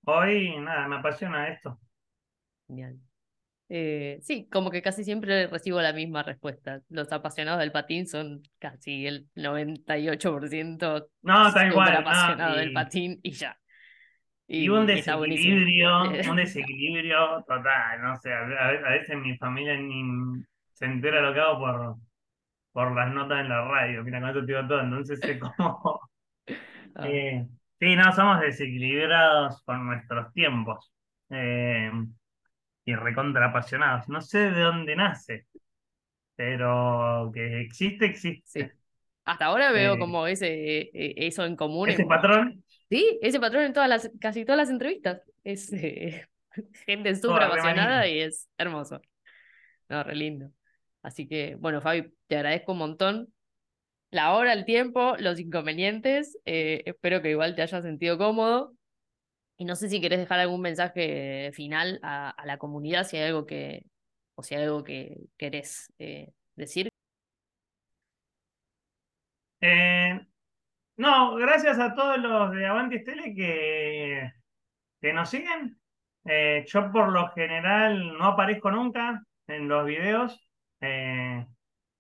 [0.05, 1.81] hoy, nada, me apasiona esto.
[2.67, 2.99] Genial.
[3.73, 6.83] Eh, sí, como que casi siempre recibo la misma respuesta.
[6.89, 13.31] Los apasionados del patín son casi el 98% no, tal igual, apasionado del patín y
[13.31, 13.60] ya.
[14.53, 20.43] Y, un desequilibrio, un desequilibrio total, no sé, a, veces mi familia ni
[20.73, 21.97] se entera lo que hago por,
[22.73, 26.01] por las notas en la radio, mira, con eso te digo todo, entonces es como...
[26.97, 27.07] Ah.
[27.07, 27.47] Eh,
[27.79, 30.93] sí, no, somos desequilibrados con nuestros tiempos.
[31.31, 31.89] Eh,
[32.85, 34.09] y recontra apasionados.
[34.09, 35.47] No sé de dónde nace,
[36.35, 38.73] pero que existe, existe.
[39.25, 41.89] Hasta ahora veo eh, como ese, e, eso en común.
[41.89, 42.60] ¿Ese patrón?
[42.91, 45.23] Sí, ese patrón en todas las, casi todas las entrevistas.
[45.45, 46.27] Es eh,
[46.87, 49.01] gente súper apasionada y es hermoso.
[49.89, 50.51] No, re lindo.
[51.03, 53.33] Así que, bueno, Fabi, te agradezco un montón.
[54.11, 56.37] La hora, el tiempo, los inconvenientes.
[56.45, 58.75] Eh, espero que igual te hayas sentido cómodo.
[59.57, 63.47] Y no sé si querés dejar algún mensaje final a, la comunidad, si hay algo
[63.47, 63.85] que,
[64.35, 66.89] o si hay algo que querés eh, decir.
[69.61, 70.19] Eh,
[71.01, 74.31] no, gracias a todos los de Avanti Tele que,
[75.01, 75.79] que nos siguen.
[76.25, 80.47] Eh, yo por lo general no aparezco nunca en los videos,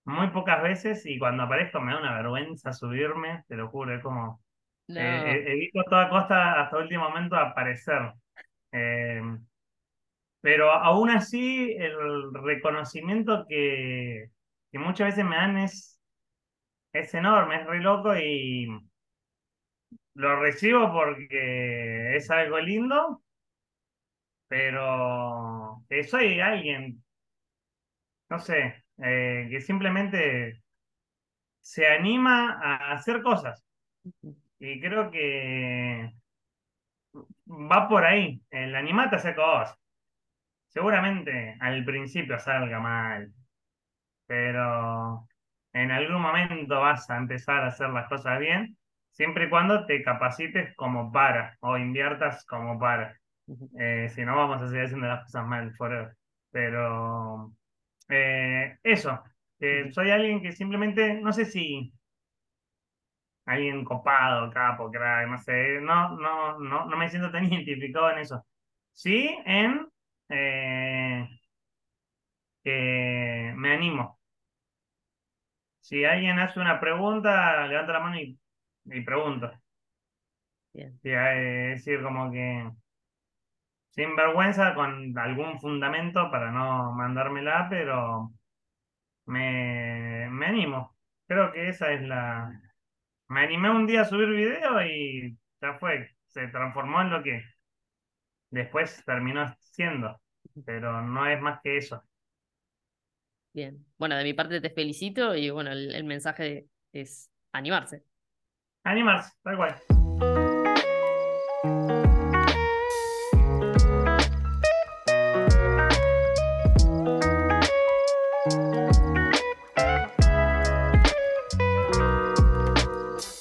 [0.04, 4.02] muy pocas veces, y cuando aparezco me da una vergüenza subirme, te lo juro, es
[4.02, 4.40] como
[4.88, 8.12] eh, evito a toda costa hasta el último momento aparecer.
[8.72, 9.22] Eh,
[10.40, 14.30] pero aún así, el reconocimiento que,
[14.72, 16.00] que, muchas veces me dan es,
[16.92, 18.68] es enorme, es re loco y
[20.20, 23.22] lo recibo porque es algo lindo,
[24.48, 27.02] pero soy alguien,
[28.28, 30.62] no sé, eh, que simplemente
[31.60, 33.64] se anima a hacer cosas.
[34.58, 36.12] Y creo que
[37.46, 38.42] va por ahí.
[38.50, 39.76] El animate a hacer cosas.
[40.68, 43.32] Seguramente al principio salga mal,
[44.26, 45.26] pero
[45.72, 48.76] en algún momento vas a empezar a hacer las cosas bien,
[49.12, 53.18] siempre y cuando te capacites como para o inviertas como para.
[53.78, 56.16] Eh, si no, vamos a seguir haciendo las cosas mal forever.
[56.50, 57.52] Pero
[58.08, 59.22] eh, eso,
[59.92, 61.92] soy alguien que simplemente, no sé si
[63.46, 68.18] alguien copado, capo, crack, no sé, no, no, no, no me siento tan identificado en
[68.18, 68.44] eso.
[68.92, 69.86] Sí, en
[70.28, 71.28] eh,
[72.62, 74.18] que me animo.
[75.80, 78.38] Si alguien hace una pregunta, levanta la mano y,
[78.84, 79.50] y pregunto.
[80.72, 81.00] Bien.
[81.02, 82.70] es decir, como que
[83.90, 88.32] sin vergüenza, con algún fundamento para no mandármela, pero
[89.26, 90.96] me, me animo.
[91.26, 92.50] Creo que esa es la,
[93.28, 97.42] me animé un día a subir video y ya fue, se transformó en lo que
[98.50, 100.20] después terminó siendo,
[100.64, 102.02] pero no es más que eso.
[103.52, 108.04] Bien, bueno, de mi parte te felicito y bueno, el, el mensaje es animarse.
[108.84, 109.99] Animarse, tal cual.